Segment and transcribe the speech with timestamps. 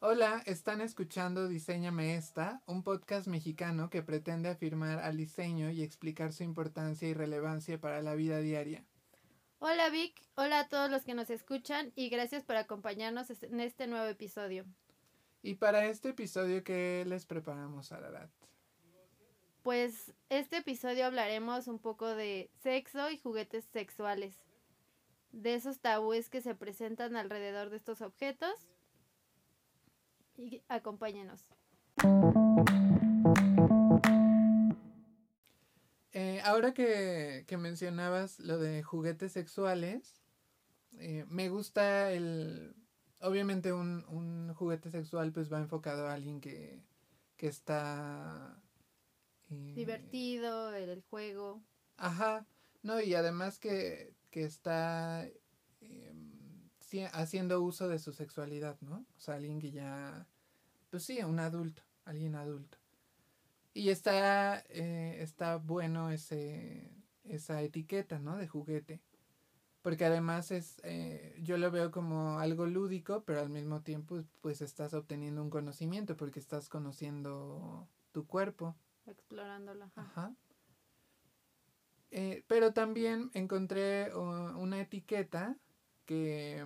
[0.00, 6.32] Hola, están escuchando Diseñame esta, un podcast mexicano que pretende afirmar al diseño y explicar
[6.32, 8.84] su importancia y relevancia para la vida diaria.
[9.58, 13.88] Hola Vic, hola a todos los que nos escuchan y gracias por acompañarnos en este
[13.88, 14.66] nuevo episodio.
[15.42, 18.30] Y para este episodio, ¿qué les preparamos, Ararat?
[19.64, 24.36] Pues este episodio hablaremos un poco de sexo y juguetes sexuales,
[25.32, 28.68] de esos tabúes que se presentan alrededor de estos objetos
[30.38, 31.44] y acompáñenos.
[36.12, 40.22] Eh, ahora que, mencionabas lo de juguetes sexuales,
[40.98, 42.74] eh, me gusta el...
[43.20, 46.82] Obviamente un, juguete sexual pues va enfocado a alguien que,
[47.38, 48.62] está...
[49.50, 51.62] Eh, Divertido, el, juego.
[51.96, 52.46] Ajá,
[52.82, 55.28] no, y además que, que está
[57.12, 59.04] haciendo uso de su sexualidad, ¿no?
[59.16, 60.26] O sea, alguien que ya,
[60.90, 62.78] pues sí, un adulto, alguien adulto.
[63.74, 66.90] Y está, eh, está bueno ese,
[67.24, 68.36] esa etiqueta, ¿no?
[68.36, 69.00] De juguete.
[69.82, 74.60] Porque además es, eh, yo lo veo como algo lúdico, pero al mismo tiempo pues
[74.60, 78.74] estás obteniendo un conocimiento porque estás conociendo tu cuerpo.
[79.06, 79.90] Explorándolo.
[79.94, 80.34] Ajá.
[82.10, 85.56] Eh, pero también encontré una etiqueta
[86.08, 86.64] que,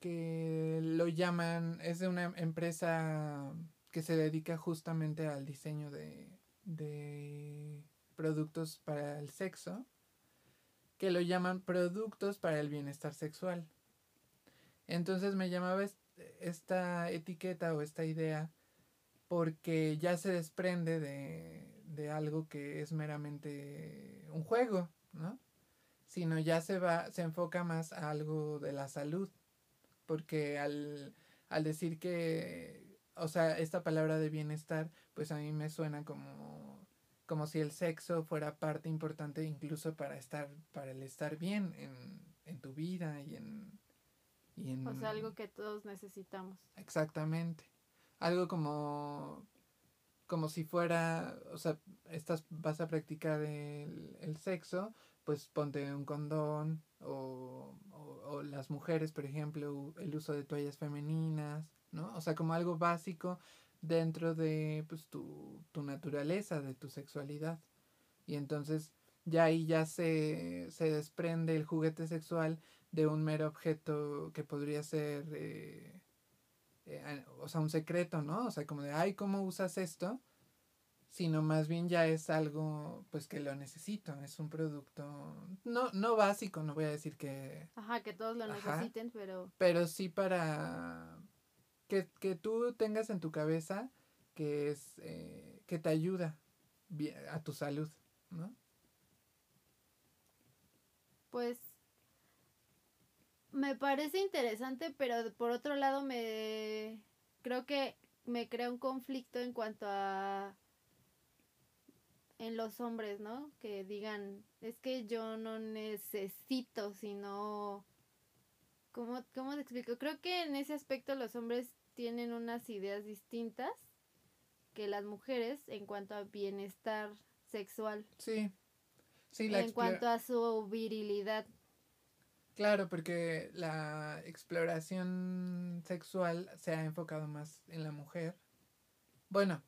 [0.00, 3.52] que lo llaman, es de una empresa
[3.90, 6.30] que se dedica justamente al diseño de,
[6.64, 9.84] de productos para el sexo,
[10.96, 13.68] que lo llaman productos para el bienestar sexual.
[14.86, 15.84] Entonces me llamaba
[16.40, 18.50] esta etiqueta o esta idea
[19.28, 25.38] porque ya se desprende de, de algo que es meramente un juego, ¿no?
[26.16, 29.28] Sino ya se va, se enfoca más a algo de la salud,
[30.06, 31.14] porque al,
[31.50, 36.88] al decir que, o sea, esta palabra de bienestar, pues a mí me suena como,
[37.26, 41.92] como si el sexo fuera parte importante incluso para estar, para el estar bien en,
[42.46, 43.78] en tu vida y en,
[44.56, 44.86] y en...
[44.86, 46.58] O sea, algo que todos necesitamos.
[46.76, 47.70] Exactamente.
[48.20, 49.46] Algo como
[50.26, 54.94] como si fuera, o sea, estás, vas a practicar el, el sexo,
[55.26, 61.68] pues ponte un condón o, o, las mujeres, por ejemplo, el uso de toallas femeninas,
[61.90, 62.14] ¿no?
[62.14, 63.40] O sea, como algo básico
[63.80, 67.58] dentro de pues, tu, tu naturaleza, de tu sexualidad.
[68.26, 68.92] Y entonces
[69.24, 72.60] ya ahí ya se, se desprende el juguete sexual
[72.92, 76.00] de un mero objeto que podría ser, eh,
[76.86, 78.46] eh, o sea, un secreto, ¿no?
[78.46, 80.20] O sea, como de, ay, ¿cómo usas esto?
[81.16, 86.14] Sino más bien ya es algo pues que lo necesito, es un producto no no
[86.14, 91.18] básico, no voy a decir que Ajá, que todos lo necesiten, pero pero sí para
[91.88, 93.90] que, que tú tengas en tu cabeza
[94.34, 96.36] que es eh, que te ayuda
[97.30, 97.88] a tu salud,
[98.28, 98.54] ¿no?
[101.30, 101.56] Pues
[103.52, 107.00] me parece interesante, pero por otro lado me
[107.40, 110.54] creo que me crea un conflicto en cuanto a
[112.38, 113.50] en los hombres, ¿no?
[113.60, 117.84] Que digan, es que yo no necesito, sino...
[118.92, 119.98] ¿Cómo, ¿Cómo te explico?
[119.98, 123.70] Creo que en ese aspecto los hombres tienen unas ideas distintas
[124.72, 127.10] que las mujeres en cuanto a bienestar
[127.44, 128.06] sexual.
[128.18, 128.52] Sí.
[129.30, 131.46] Sí, la en cuanto a su virilidad.
[132.54, 138.34] Claro, porque la exploración sexual se ha enfocado más en la mujer.
[139.28, 139.62] Bueno,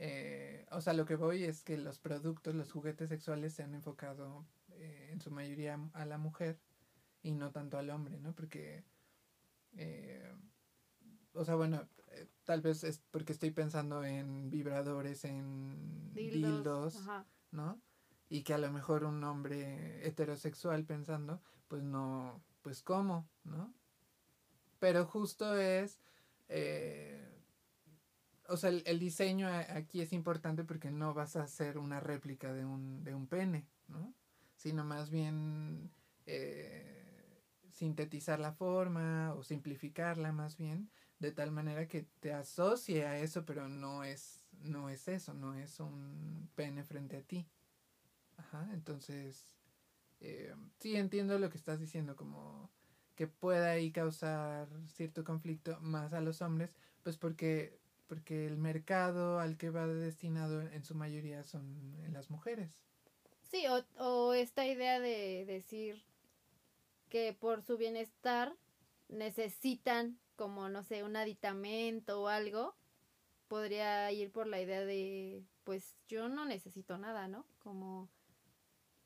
[0.00, 3.74] eh, o sea, lo que voy es que los productos, los juguetes sexuales se han
[3.74, 6.60] enfocado eh, en su mayoría a la mujer
[7.20, 8.32] y no tanto al hombre, ¿no?
[8.32, 8.84] Porque,
[9.72, 10.32] eh,
[11.32, 11.88] o sea, bueno,
[12.44, 17.00] tal vez es porque estoy pensando en vibradores, en dildos,
[17.50, 17.80] ¿no?
[18.28, 23.74] Y que a lo mejor un hombre heterosexual pensando, pues no, pues cómo, ¿no?
[24.78, 25.98] Pero justo es...
[26.50, 27.27] Eh,
[28.48, 32.64] o sea, el, diseño aquí es importante porque no vas a hacer una réplica de
[32.64, 34.14] un, de un pene, ¿no?
[34.56, 35.90] Sino más bien
[36.26, 37.42] eh,
[37.72, 43.44] sintetizar la forma o simplificarla más bien de tal manera que te asocie a eso,
[43.44, 47.46] pero no es, no es eso, no es un pene frente a ti.
[48.36, 49.56] Ajá, entonces,
[50.20, 52.70] eh, sí entiendo lo que estás diciendo, como
[53.16, 56.72] que pueda ahí causar cierto conflicto más a los hombres,
[57.02, 57.77] pues porque
[58.08, 62.82] porque el mercado al que va destinado en su mayoría son las mujeres.
[63.42, 66.02] Sí, o, o esta idea de decir
[67.08, 68.54] que por su bienestar
[69.08, 72.76] necesitan como no sé, un aditamento o algo,
[73.48, 77.44] podría ir por la idea de, pues yo no necesito nada, ¿no?
[77.58, 78.08] Como...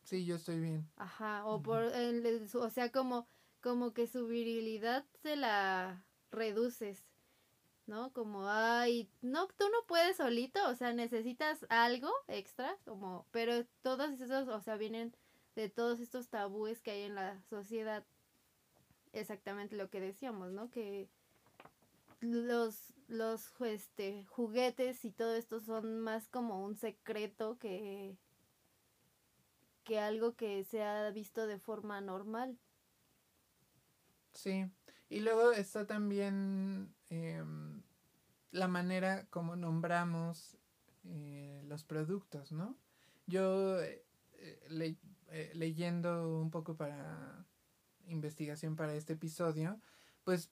[0.05, 0.87] Sí, yo estoy bien.
[0.96, 3.26] Ajá, o por, el, o sea, como,
[3.62, 7.02] como que su virilidad se la reduces,
[7.87, 8.12] ¿no?
[8.12, 14.20] Como, ay, no, tú no puedes solito, o sea, necesitas algo extra, como, pero todos
[14.20, 15.14] esos, o sea, vienen
[15.55, 18.05] de todos estos tabúes que hay en la sociedad.
[19.12, 20.70] Exactamente lo que decíamos, ¿no?
[20.70, 21.08] Que
[22.20, 28.17] los, los este, juguetes y todo esto son más como un secreto que,
[29.84, 32.58] que algo que se ha visto de forma normal.
[34.32, 34.64] Sí,
[35.12, 37.82] y luego está también em,
[38.50, 40.56] la manera como nombramos
[41.04, 42.78] eh, los productos, ¿no?
[43.26, 44.06] Yo eh,
[44.38, 47.44] eh, leyendo un poco para
[48.06, 49.78] investigación para este episodio,
[50.24, 50.50] pues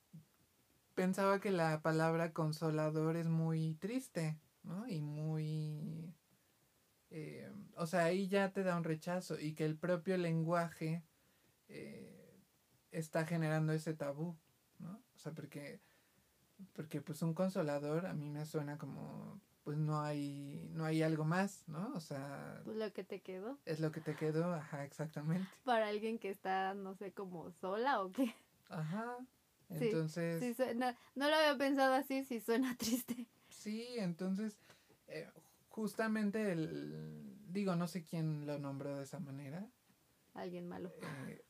[0.94, 4.86] pensaba que la palabra consolador es muy triste, ¿no?
[4.86, 6.14] Y muy...
[7.76, 11.02] O sea, ahí ya te da un rechazo y que el propio lenguaje
[12.92, 14.36] está generando ese tabú,
[14.80, 15.00] ¿no?
[15.14, 15.80] O sea, porque,
[16.72, 21.24] porque pues un consolador a mí me suena como, pues no hay, no hay algo
[21.24, 21.92] más, ¿no?
[21.94, 22.60] O sea...
[22.64, 23.58] Pues lo que te quedó.
[23.66, 25.46] Es lo que te quedó, ajá, exactamente.
[25.64, 28.34] Para alguien que está, no sé, como sola o qué.
[28.68, 29.16] Ajá.
[29.68, 30.58] Entonces...
[30.76, 33.26] no, lo había pensado así, si suena triste.
[33.48, 34.56] Sí, entonces,
[35.08, 35.28] eh,
[35.68, 37.36] justamente el...
[37.48, 39.68] Digo, no sé quién lo nombró de esa manera.
[40.34, 40.92] Alguien malo.
[41.26, 41.44] Eh,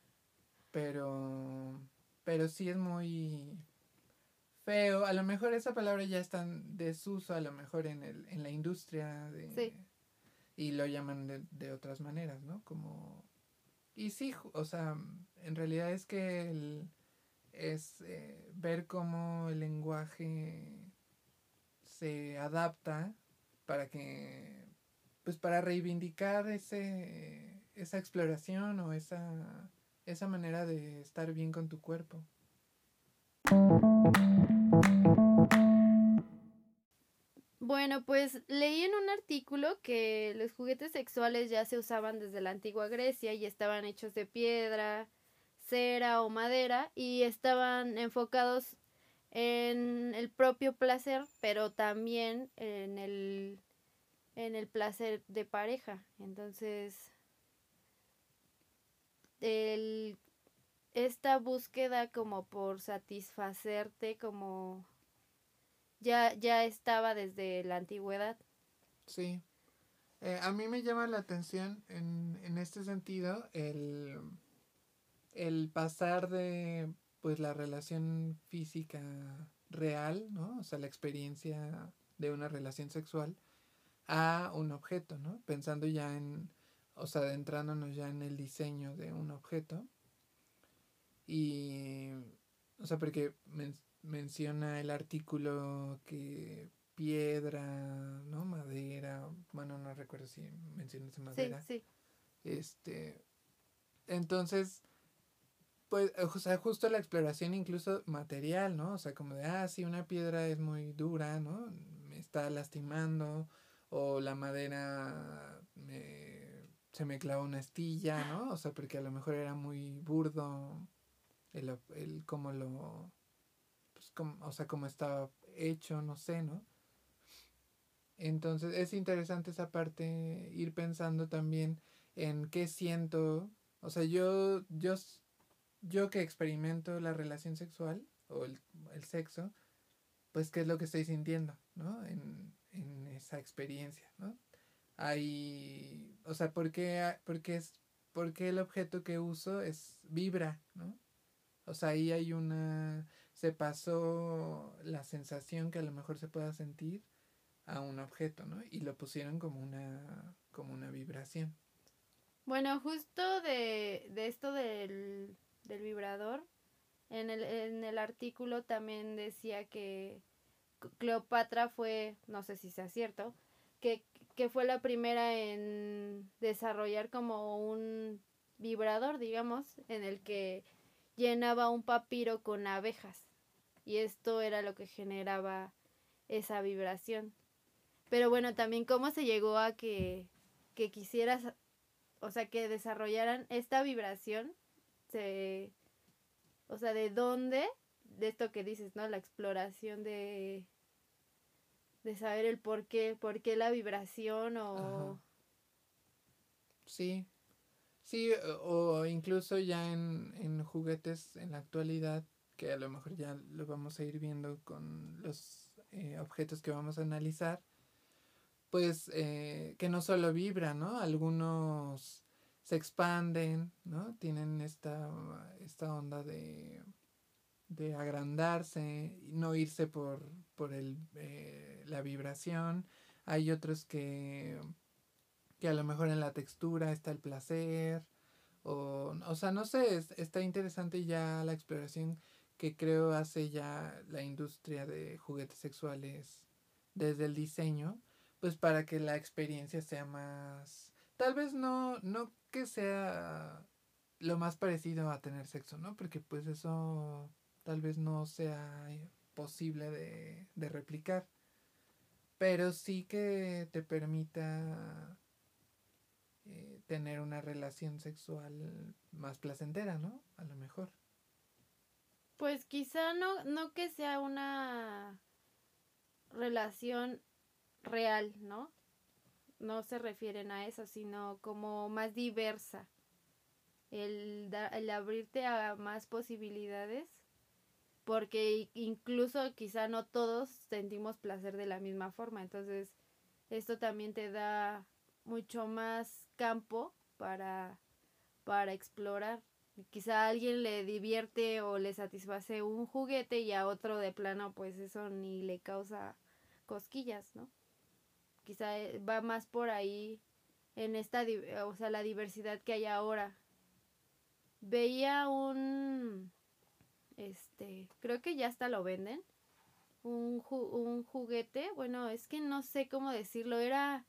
[0.71, 1.79] pero...
[2.23, 3.57] Pero sí es muy
[4.63, 5.05] feo.
[5.05, 8.43] A lo mejor esa palabra ya está en desuso, a lo mejor en, el, en
[8.43, 9.29] la industria.
[9.31, 9.73] De, sí.
[10.55, 12.61] Y lo llaman de, de otras maneras, ¿no?
[12.63, 13.23] Como...
[13.95, 14.95] Y sí, o sea,
[15.41, 16.89] en realidad es que el
[17.53, 20.91] es eh, ver cómo el lenguaje
[21.83, 23.13] se adapta
[23.65, 24.69] para que
[25.23, 29.69] pues para reivindicar ese esa exploración o esa
[30.05, 32.23] esa manera de estar bien con tu cuerpo.
[37.59, 42.49] Bueno, pues leí en un artículo que los juguetes sexuales ya se usaban desde la
[42.49, 45.07] antigua Grecia y estaban hechos de piedra,
[45.59, 48.77] cera o madera y estaban enfocados
[49.31, 53.59] en el propio placer, pero también en el,
[54.35, 56.05] en el placer de pareja.
[56.19, 57.10] Entonces,
[59.41, 60.17] el,
[60.93, 64.85] esta búsqueda como por satisfacerte, como
[65.99, 68.37] ya, ya estaba desde la antigüedad.
[69.05, 69.41] Sí.
[70.21, 74.21] Eh, a mí me llama la atención en, en este sentido el
[75.33, 79.01] el pasar de pues la relación física
[79.69, 80.57] real, ¿no?
[80.59, 83.35] O sea, la experiencia de una relación sexual
[84.07, 85.41] a un objeto, ¿no?
[85.45, 86.49] Pensando ya en,
[86.95, 89.85] o sea, adentrándonos ya en el diseño de un objeto.
[91.27, 92.11] Y,
[92.79, 93.33] o sea, porque
[94.01, 98.45] menciona el artículo que piedra, ¿no?
[98.45, 100.41] Madera, bueno, no recuerdo si
[100.75, 101.61] menciona madera.
[101.61, 101.83] Sí, sí.
[102.43, 103.23] Este,
[104.07, 104.83] entonces,
[105.89, 108.93] pues, o sea, justo la exploración incluso material, ¿no?
[108.93, 111.71] O sea, como de, ah, sí, una piedra es muy dura, ¿no?
[112.07, 113.49] Me está lastimando,
[113.89, 115.61] o la madera
[117.01, 118.51] se me clavó una astilla, ¿no?
[118.51, 120.87] O sea, porque a lo mejor era muy burdo
[121.51, 123.11] el, el cómo lo,
[123.95, 126.63] pues, como, o sea, cómo estaba hecho, no sé, ¿no?
[128.19, 131.81] Entonces es interesante esa parte, ir pensando también
[132.15, 134.93] en qué siento, o sea, yo, yo
[135.81, 138.61] yo que experimento la relación sexual o el,
[139.05, 139.51] sexo,
[140.33, 142.05] pues qué es lo que estoy sintiendo, ¿no?
[142.05, 142.53] En,
[143.07, 144.37] esa experiencia, ¿no?
[145.01, 147.73] Hay, o sea, ¿por qué, porque es,
[148.13, 150.97] porque el objeto que uso es vibra, ¿no?
[151.65, 156.53] O sea, ahí hay una, se pasó la sensación que a lo mejor se pueda
[156.53, 157.03] sentir
[157.65, 158.61] a un objeto, ¿no?
[158.69, 161.55] Y lo pusieron como una, como una vibración.
[162.45, 166.45] Bueno, justo de, de esto del del vibrador.
[167.09, 170.21] En el, en el artículo también decía que
[170.97, 173.35] Cleopatra fue, no sé si sea cierto,
[173.81, 174.05] que,
[174.35, 178.21] que fue la primera en desarrollar como un
[178.57, 180.63] vibrador, digamos, en el que
[181.15, 183.27] llenaba un papiro con abejas.
[183.85, 185.73] Y esto era lo que generaba
[186.27, 187.33] esa vibración.
[188.09, 190.27] Pero bueno, también cómo se llegó a que,
[190.75, 191.41] que quisieras,
[192.19, 194.53] o sea, que desarrollaran esta vibración
[196.67, 197.67] o sea, de dónde
[198.03, 199.07] de esto que dices, ¿no?
[199.07, 200.65] La exploración de
[202.03, 205.19] de saber el por qué, por qué la vibración o...
[206.85, 207.25] Sí,
[208.03, 208.31] sí,
[208.61, 212.25] o incluso ya en, en juguetes en la actualidad,
[212.57, 216.71] que a lo mejor ya lo vamos a ir viendo con los eh, objetos que
[216.71, 217.61] vamos a analizar,
[218.69, 220.99] pues eh, que no solo vibran, ¿no?
[220.99, 222.25] Algunos
[222.63, 224.15] se expanden, ¿no?
[224.15, 225.09] Tienen esta,
[225.59, 226.83] esta onda de
[227.71, 230.29] de agrandarse, no irse por,
[230.61, 232.85] por el, eh, la vibración.
[233.25, 234.61] Hay otros que,
[235.57, 238.05] que a lo mejor en la textura está el placer.
[238.61, 242.21] O, o sea, no sé, está interesante ya la exploración
[242.57, 246.43] que creo hace ya la industria de juguetes sexuales
[246.93, 247.99] desde el diseño,
[248.39, 253.65] pues para que la experiencia sea más, tal vez no, no que sea
[254.19, 255.95] lo más parecido a tener sexo, ¿no?
[255.95, 257.31] Porque pues eso
[257.63, 258.87] tal vez no sea
[259.41, 261.27] posible de, replicar,
[262.37, 265.17] pero sí que te permita
[266.45, 270.21] eh, tener una relación sexual más placentera, ¿no?
[270.37, 270.91] A lo mejor.
[272.37, 275.19] Pues quizá no, no que sea una
[276.29, 277.19] relación
[277.81, 278.71] real, ¿no?
[279.57, 282.87] No se refieren a eso, sino como más diversa.
[283.89, 287.09] El, el abrirte a más posibilidades
[288.03, 292.95] porque incluso quizá no todos sentimos placer de la misma forma, entonces
[293.49, 294.85] esto también te da
[295.23, 297.77] mucho más campo para,
[298.43, 299.41] para explorar.
[299.89, 304.53] Quizá a alguien le divierte o le satisface un juguete y a otro de plano
[304.53, 306.15] pues eso ni le causa
[306.65, 307.49] cosquillas, ¿no?
[308.43, 310.19] Quizá eh, va más por ahí
[310.75, 311.25] en esta,
[311.65, 313.35] o sea, la diversidad que hay ahora.
[314.61, 316.31] Veía un
[317.27, 319.21] este, creo que ya hasta lo venden.
[320.03, 324.05] Un, un juguete, bueno, es que no sé cómo decirlo, era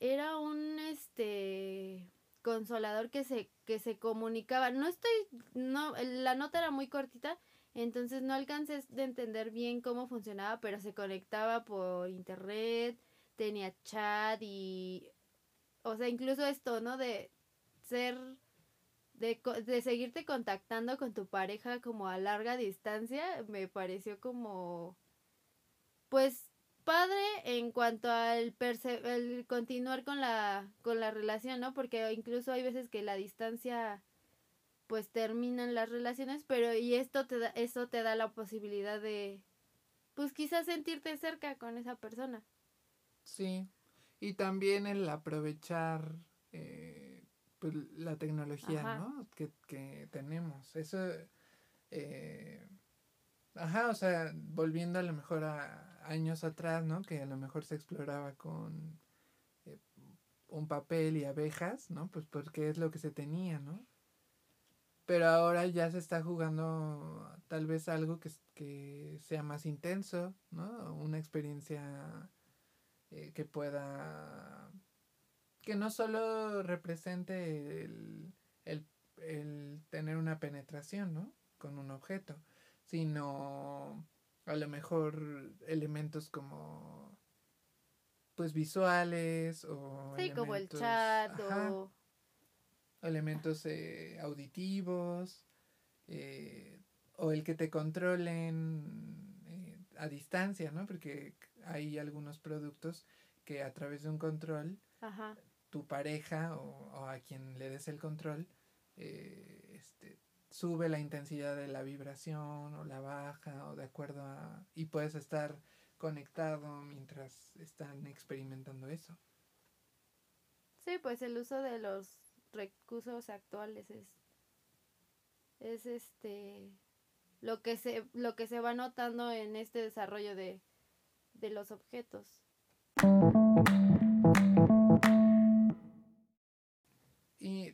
[0.00, 2.10] era un este
[2.42, 4.70] consolador que se que se comunicaba.
[4.70, 5.10] No estoy
[5.54, 7.38] no la nota era muy cortita,
[7.74, 12.98] entonces no alcancé de entender bien cómo funcionaba, pero se conectaba por internet,
[13.36, 15.10] tenía chat y
[15.82, 16.96] o sea, incluso esto, ¿no?
[16.96, 17.30] De
[17.88, 18.18] ser
[19.18, 24.96] de, de seguirte contactando con tu pareja como a larga distancia, me pareció como,
[26.08, 26.50] pues,
[26.84, 28.56] padre en cuanto al
[29.04, 31.74] el continuar con la, con la relación, ¿no?
[31.74, 34.02] Porque incluso hay veces que la distancia
[34.86, 39.42] pues terminan las relaciones, pero y esto te da, eso te da la posibilidad de
[40.14, 42.42] pues quizás sentirte cerca con esa persona.
[43.22, 43.68] Sí,
[44.18, 46.16] y también el aprovechar
[46.52, 46.97] eh,
[47.58, 49.28] pues, la tecnología, ¿no?
[49.34, 50.74] Que, que, tenemos.
[50.76, 50.98] Eso,
[51.90, 52.68] eh,
[53.54, 57.02] ajá, o sea, volviendo a lo mejor a años atrás, ¿no?
[57.02, 58.98] Que a lo mejor se exploraba con
[59.66, 59.78] eh,
[60.48, 62.08] un papel y abejas, ¿no?
[62.08, 63.86] Pues porque es lo que se tenía, ¿no?
[65.04, 70.94] Pero ahora ya se está jugando tal vez algo que, que sea más intenso, ¿no?
[70.94, 72.30] Una experiencia
[73.10, 74.70] eh, que pueda
[75.68, 78.32] que no solo represente el,
[78.64, 81.34] el, tener una penetración, ¿no?
[81.58, 82.40] Con un objeto,
[82.86, 84.08] sino
[84.46, 87.14] a lo mejor elementos como
[88.34, 91.92] pues visuales o sí, como el chat o
[93.02, 95.44] elementos eh, auditivos
[96.06, 96.80] eh,
[97.16, 100.86] o el que te controlen eh, a distancia, ¿no?
[100.86, 103.06] Porque hay algunos productos
[103.44, 105.36] que a través de un control Ajá
[105.70, 108.46] tu pareja o, a quien le des el control,
[108.96, 110.18] eh, este,
[110.50, 114.66] sube la intensidad de la vibración o la baja o de acuerdo a...
[114.74, 115.58] y puedes estar
[115.98, 119.16] conectado mientras están experimentando eso.
[120.78, 122.08] Sí, pues el uso de los
[122.52, 124.08] recursos actuales es,
[125.60, 126.70] es este
[127.40, 130.60] lo que se lo que se va notando en este desarrollo de,
[131.34, 132.42] de los objetos.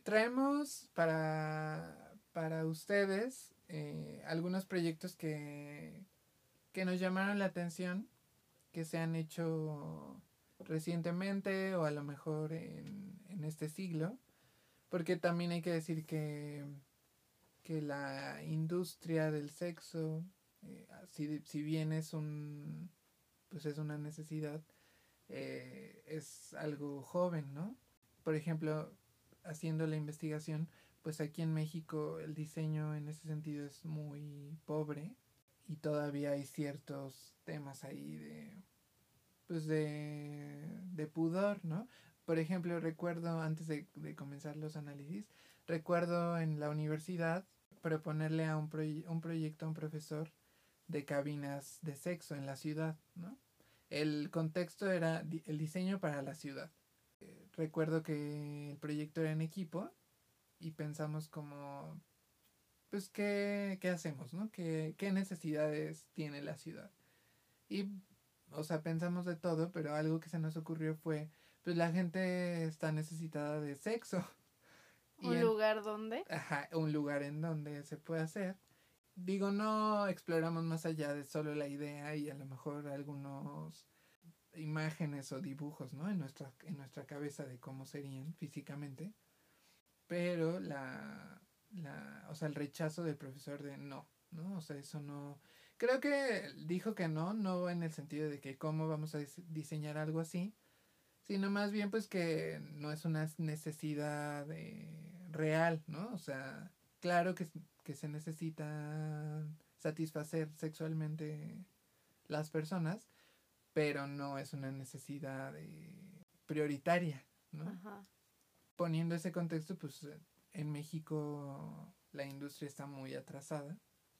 [0.05, 6.05] Traemos para, para ustedes eh, algunos proyectos que,
[6.71, 8.07] que nos llamaron la atención,
[8.71, 10.21] que se han hecho
[10.59, 14.15] recientemente o a lo mejor en, en este siglo,
[14.89, 16.63] porque también hay que decir que,
[17.63, 20.23] que la industria del sexo,
[20.61, 22.91] eh, si, si, bien es un
[23.49, 24.61] pues es una necesidad,
[25.29, 27.75] eh, es algo joven, ¿no?
[28.23, 28.91] Por ejemplo,
[29.45, 30.69] haciendo la investigación,
[31.01, 35.15] pues aquí en México el diseño en ese sentido es muy pobre
[35.67, 38.63] y todavía hay ciertos temas ahí de
[39.47, 41.87] pues de, de pudor, ¿no?
[42.25, 45.27] Por ejemplo, recuerdo antes de, de comenzar los análisis,
[45.67, 47.45] recuerdo en la universidad
[47.81, 48.69] proponerle a un,
[49.07, 50.31] un proyecto a un profesor
[50.87, 53.37] de cabinas de sexo en la ciudad, ¿no?
[53.89, 56.71] El contexto era el diseño para la ciudad.
[57.57, 59.91] Recuerdo que el proyecto era en equipo
[60.59, 62.01] y pensamos como,
[62.89, 64.51] pues, ¿qué, qué hacemos, no?
[64.51, 66.91] ¿Qué, ¿Qué necesidades tiene la ciudad?
[67.69, 67.89] Y,
[68.51, 71.29] o sea, pensamos de todo, pero algo que se nos ocurrió fue,
[71.61, 74.23] pues la gente está necesitada de sexo.
[75.17, 76.25] ¿Un lugar donde?
[76.29, 78.57] Ajá, un lugar en donde se puede hacer.
[79.15, 83.87] Digo, no exploramos más allá de solo la idea y a lo mejor algunos
[84.57, 86.09] imágenes o dibujos, ¿no?
[86.09, 89.13] En nuestra, en nuestra cabeza de cómo serían físicamente.
[90.07, 94.57] Pero la, la, o sea, el rechazo del profesor de no, ¿no?
[94.57, 95.39] O sea, eso no...
[95.77, 99.19] Creo que dijo que no, no en el sentido de que cómo vamos a
[99.49, 100.55] diseñar algo así,
[101.23, 104.47] sino más bien pues que no es una necesidad
[105.31, 106.13] real, ¿no?
[106.13, 106.71] O sea,
[107.01, 107.49] claro que,
[107.83, 109.45] que se necesita
[109.79, 111.65] satisfacer sexualmente
[112.27, 113.09] las personas,
[113.75, 115.53] pero no es una necesidad
[116.45, 117.67] prioritaria, ¿no?
[117.67, 118.07] Ajá.
[118.77, 120.07] Poniendo ese contexto, pues
[120.53, 123.77] en México la industria está muy atrasada.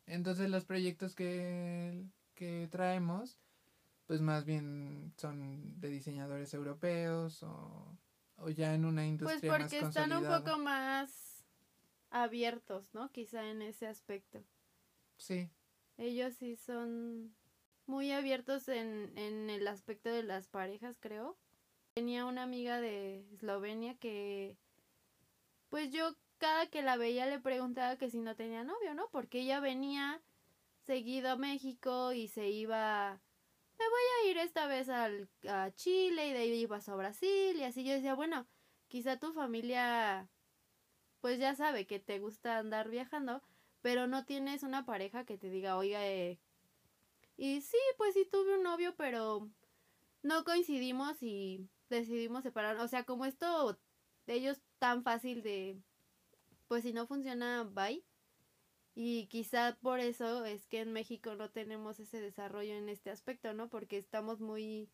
[0.07, 3.39] Entonces los proyectos que, que traemos
[4.07, 7.97] pues más bien son de diseñadores europeos o,
[8.35, 11.45] o ya en una industria pues porque están un poco más
[12.09, 13.09] abiertos, ¿no?
[13.13, 14.43] Quizá en ese aspecto.
[15.15, 15.49] Sí.
[15.97, 17.33] Ellos sí son
[17.87, 21.37] muy abiertos en, en el aspecto de las parejas, creo.
[21.93, 24.57] Tenía una amiga de Eslovenia que,
[25.69, 29.09] pues yo cada que la veía le preguntaba que si no tenía novio, ¿no?
[29.11, 30.21] Porque ella venía
[30.83, 33.21] seguido a México y se iba
[33.77, 37.55] me voy a ir esta vez al, a Chile y de ahí vas a Brasil
[37.57, 38.47] y así yo decía, bueno,
[38.87, 40.29] quizá tu familia
[41.21, 43.41] pues ya sabe que te gusta andar viajando,
[43.81, 46.39] pero no tienes una pareja que te diga, oiga, eh,
[47.37, 49.49] y sí, pues sí tuve un novio, pero
[50.23, 53.79] no coincidimos y decidimos separar, o sea, como esto
[54.25, 55.79] de ellos tan fácil de,
[56.67, 58.03] pues si no funciona, bye.
[58.95, 63.53] Y quizá por eso es que en México no tenemos ese desarrollo en este aspecto,
[63.53, 63.69] ¿no?
[63.69, 64.89] Porque estamos muy,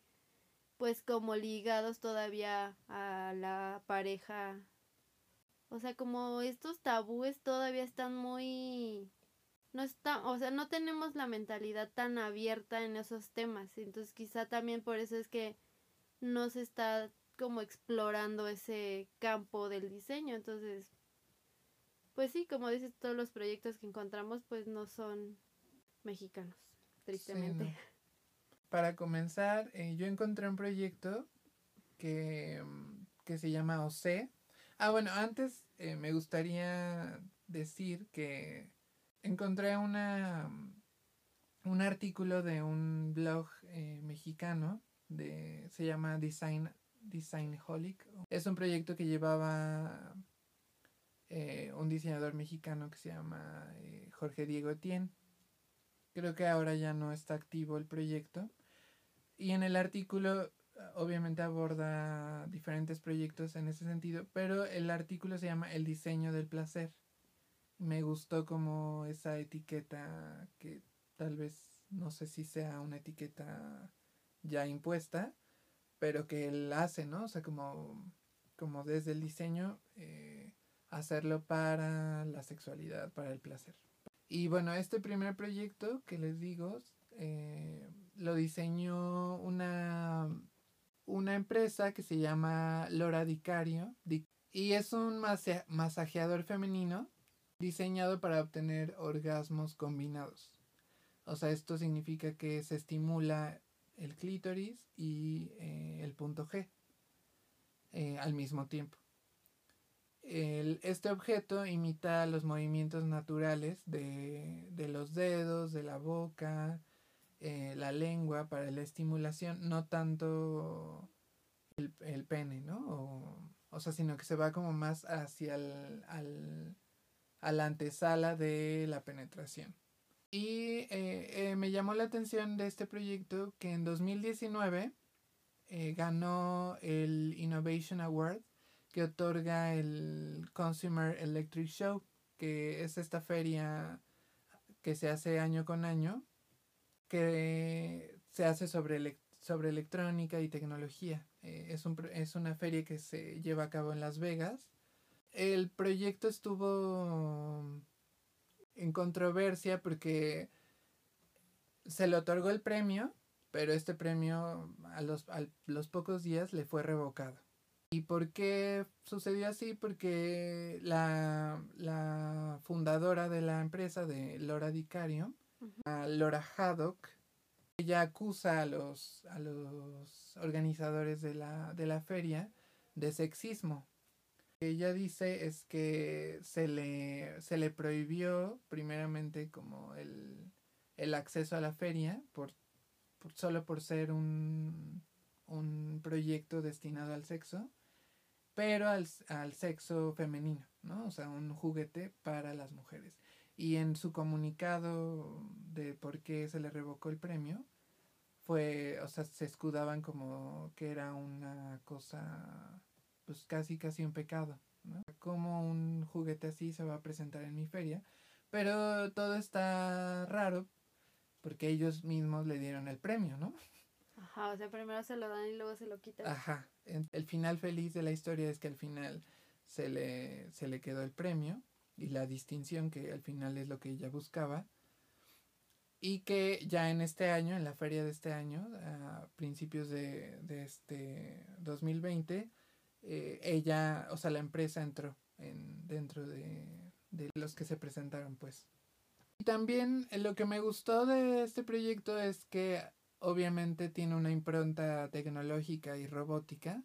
[0.76, 4.60] pues como ligados todavía a la pareja.
[5.68, 9.08] O sea, como estos tabúes todavía están muy...
[9.72, 13.76] No está, o sea, no tenemos la mentalidad tan abierta en esos temas.
[13.78, 15.56] Entonces quizá también por eso es que
[16.20, 20.34] no se está como explorando ese campo del diseño.
[20.34, 20.86] Entonces,
[22.14, 25.38] pues sí, como dices, todos los proyectos que encontramos pues no son
[26.04, 26.56] mexicanos,
[27.04, 27.74] tristemente.
[28.68, 31.26] Para comenzar, eh, yo encontré un proyecto
[31.98, 32.62] que,
[33.24, 34.28] que se llama OC.
[34.78, 38.70] Ah, bueno, antes eh, me gustaría decir que
[39.22, 40.50] encontré una,
[41.64, 48.06] un artículo de un blog eh, mexicano de se llama Design Designholic.
[48.30, 50.14] Es un proyecto que llevaba
[51.28, 55.10] eh, un diseñador mexicano que se llama eh, Jorge Diego Etienne.
[56.14, 58.50] Creo que ahora ya no está activo el proyecto.
[59.38, 60.52] Y en el artículo
[60.94, 66.46] obviamente aborda diferentes proyectos en ese sentido, pero el artículo se llama El diseño del
[66.46, 66.92] placer.
[67.82, 70.84] Me gustó como esa etiqueta que
[71.16, 73.90] tal vez no sé si sea una etiqueta
[74.42, 75.34] ya impuesta,
[75.98, 77.24] pero que él hace, ¿no?
[77.24, 78.08] O sea, como,
[78.54, 80.52] como desde el diseño eh,
[80.90, 83.74] hacerlo para la sexualidad, para el placer.
[84.28, 86.80] Y bueno, este primer proyecto que les digo,
[87.18, 90.30] eh, lo diseñó una,
[91.04, 93.96] una empresa que se llama Lora Dicario
[94.52, 95.20] y es un
[95.66, 97.10] masajeador femenino
[97.62, 100.50] diseñado para obtener orgasmos combinados.
[101.24, 103.62] O sea, esto significa que se estimula
[103.96, 106.68] el clítoris y eh, el punto G
[107.92, 108.98] eh, al mismo tiempo
[110.22, 116.80] este objeto imita los movimientos naturales de, los dedos, de la boca,
[117.40, 121.08] eh, la lengua para la estimulación, no tanto
[121.76, 123.42] el, pene, ¿no?
[123.70, 126.76] O, sea, sino que se va como más hacia el, al,
[127.42, 129.74] a la antesala de la penetración.
[130.30, 134.92] Y eh, eh, me llamó la atención de este proyecto que en 2019
[135.94, 138.42] ganó el Innovation Award
[138.92, 142.02] que otorga el Consumer Electric Show,
[142.36, 144.00] que es esta feria
[144.82, 146.22] que se hace año con año,
[147.08, 151.26] que se hace sobre, sobre electrónica y tecnología.
[151.42, 154.68] Eh, es, un, es una feria que se lleva a cabo en Las Vegas.
[155.32, 157.80] El proyecto estuvo
[158.74, 160.48] en controversia porque
[161.86, 163.14] se le otorgó el premio,
[163.50, 167.38] pero este premio a los, a los pocos días le fue revocado.
[167.90, 169.74] ¿Y por qué sucedió así?
[169.74, 175.34] Porque la, la fundadora de la empresa, de Laura Dicario,
[175.84, 177.08] Laura Haddock,
[177.76, 182.50] ella acusa a los, a los organizadores de la, de la feria
[182.94, 183.86] de sexismo.
[184.62, 190.52] Ella dice es que se le, se le prohibió primeramente como el,
[190.96, 192.54] el acceso a la feria por,
[193.34, 195.02] solo por ser un,
[195.46, 197.70] un proyecto destinado al sexo
[198.54, 201.06] pero al, al, sexo femenino, ¿no?
[201.06, 203.18] O sea, un juguete para las mujeres.
[203.56, 207.64] Y en su comunicado de por qué se le revocó el premio,
[208.40, 212.81] fue, o sea, se escudaban como que era una cosa,
[213.24, 215.02] pues casi, casi un pecado, ¿no?
[215.18, 218.02] Como un juguete así se va a presentar en mi feria,
[218.50, 220.66] pero todo está raro
[221.40, 223.54] porque ellos mismos le dieron el premio, ¿no?
[224.16, 226.26] Ajá, o sea, primero se lo dan y luego se lo quitan.
[226.26, 229.22] Ajá, el final feliz de la historia es que al final
[229.66, 231.62] se le, se le quedó el premio
[231.96, 234.66] y la distinción que al final es lo que ella buscaba
[236.00, 240.36] y que ya en este año, en la feria de este año, a principios de,
[240.42, 242.50] de este 2020,
[243.02, 248.36] eh, ella, o sea, la empresa entró en, dentro de, de los que se presentaron,
[248.36, 248.68] pues.
[249.38, 252.82] Y también eh, lo que me gustó de este proyecto es que
[253.18, 256.84] obviamente tiene una impronta tecnológica y robótica,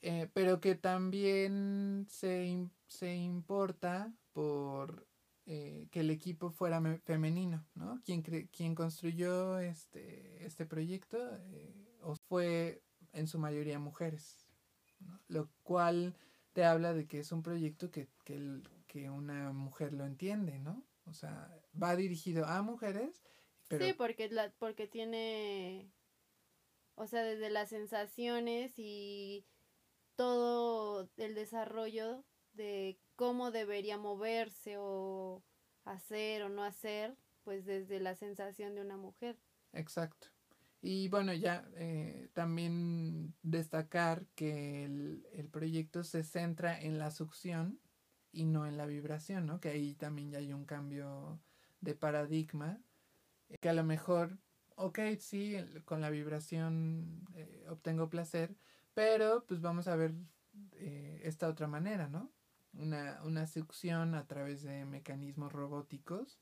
[0.00, 5.06] eh, pero que también se, se importa por
[5.46, 8.00] que el equipo fuera femenino, ¿no?
[8.02, 11.18] Quien, construyó este, este proyecto
[12.28, 14.43] fue en su mayoría mujeres,
[15.28, 16.14] lo cual
[16.52, 20.84] te habla de que es un proyecto que, que, que una mujer lo entiende, ¿no?
[21.06, 23.22] O sea, va dirigido a mujeres
[23.70, 25.90] Sí, porque, la, porque tiene,
[26.96, 29.46] o sea, desde las sensaciones y
[30.16, 35.42] todo el desarrollo de cómo debería moverse o
[35.84, 39.38] hacer o no hacer, pues desde la sensación de una mujer.
[39.72, 40.28] Exacto.
[40.86, 47.80] Y bueno, ya eh, también destacar que el, el, proyecto se centra en la succión
[48.32, 49.60] y no en la vibración, ¿no?
[49.60, 51.40] Que ahí también ya hay un cambio
[51.80, 52.82] de paradigma
[53.62, 54.38] que a lo mejor,
[54.76, 58.54] ok, sí, con la vibración eh, obtengo placer,
[58.92, 60.12] pero pues vamos a ver
[60.72, 62.30] eh, esta otra manera, ¿no?
[62.74, 66.38] Una, una succión a través de mecanismos robóticos.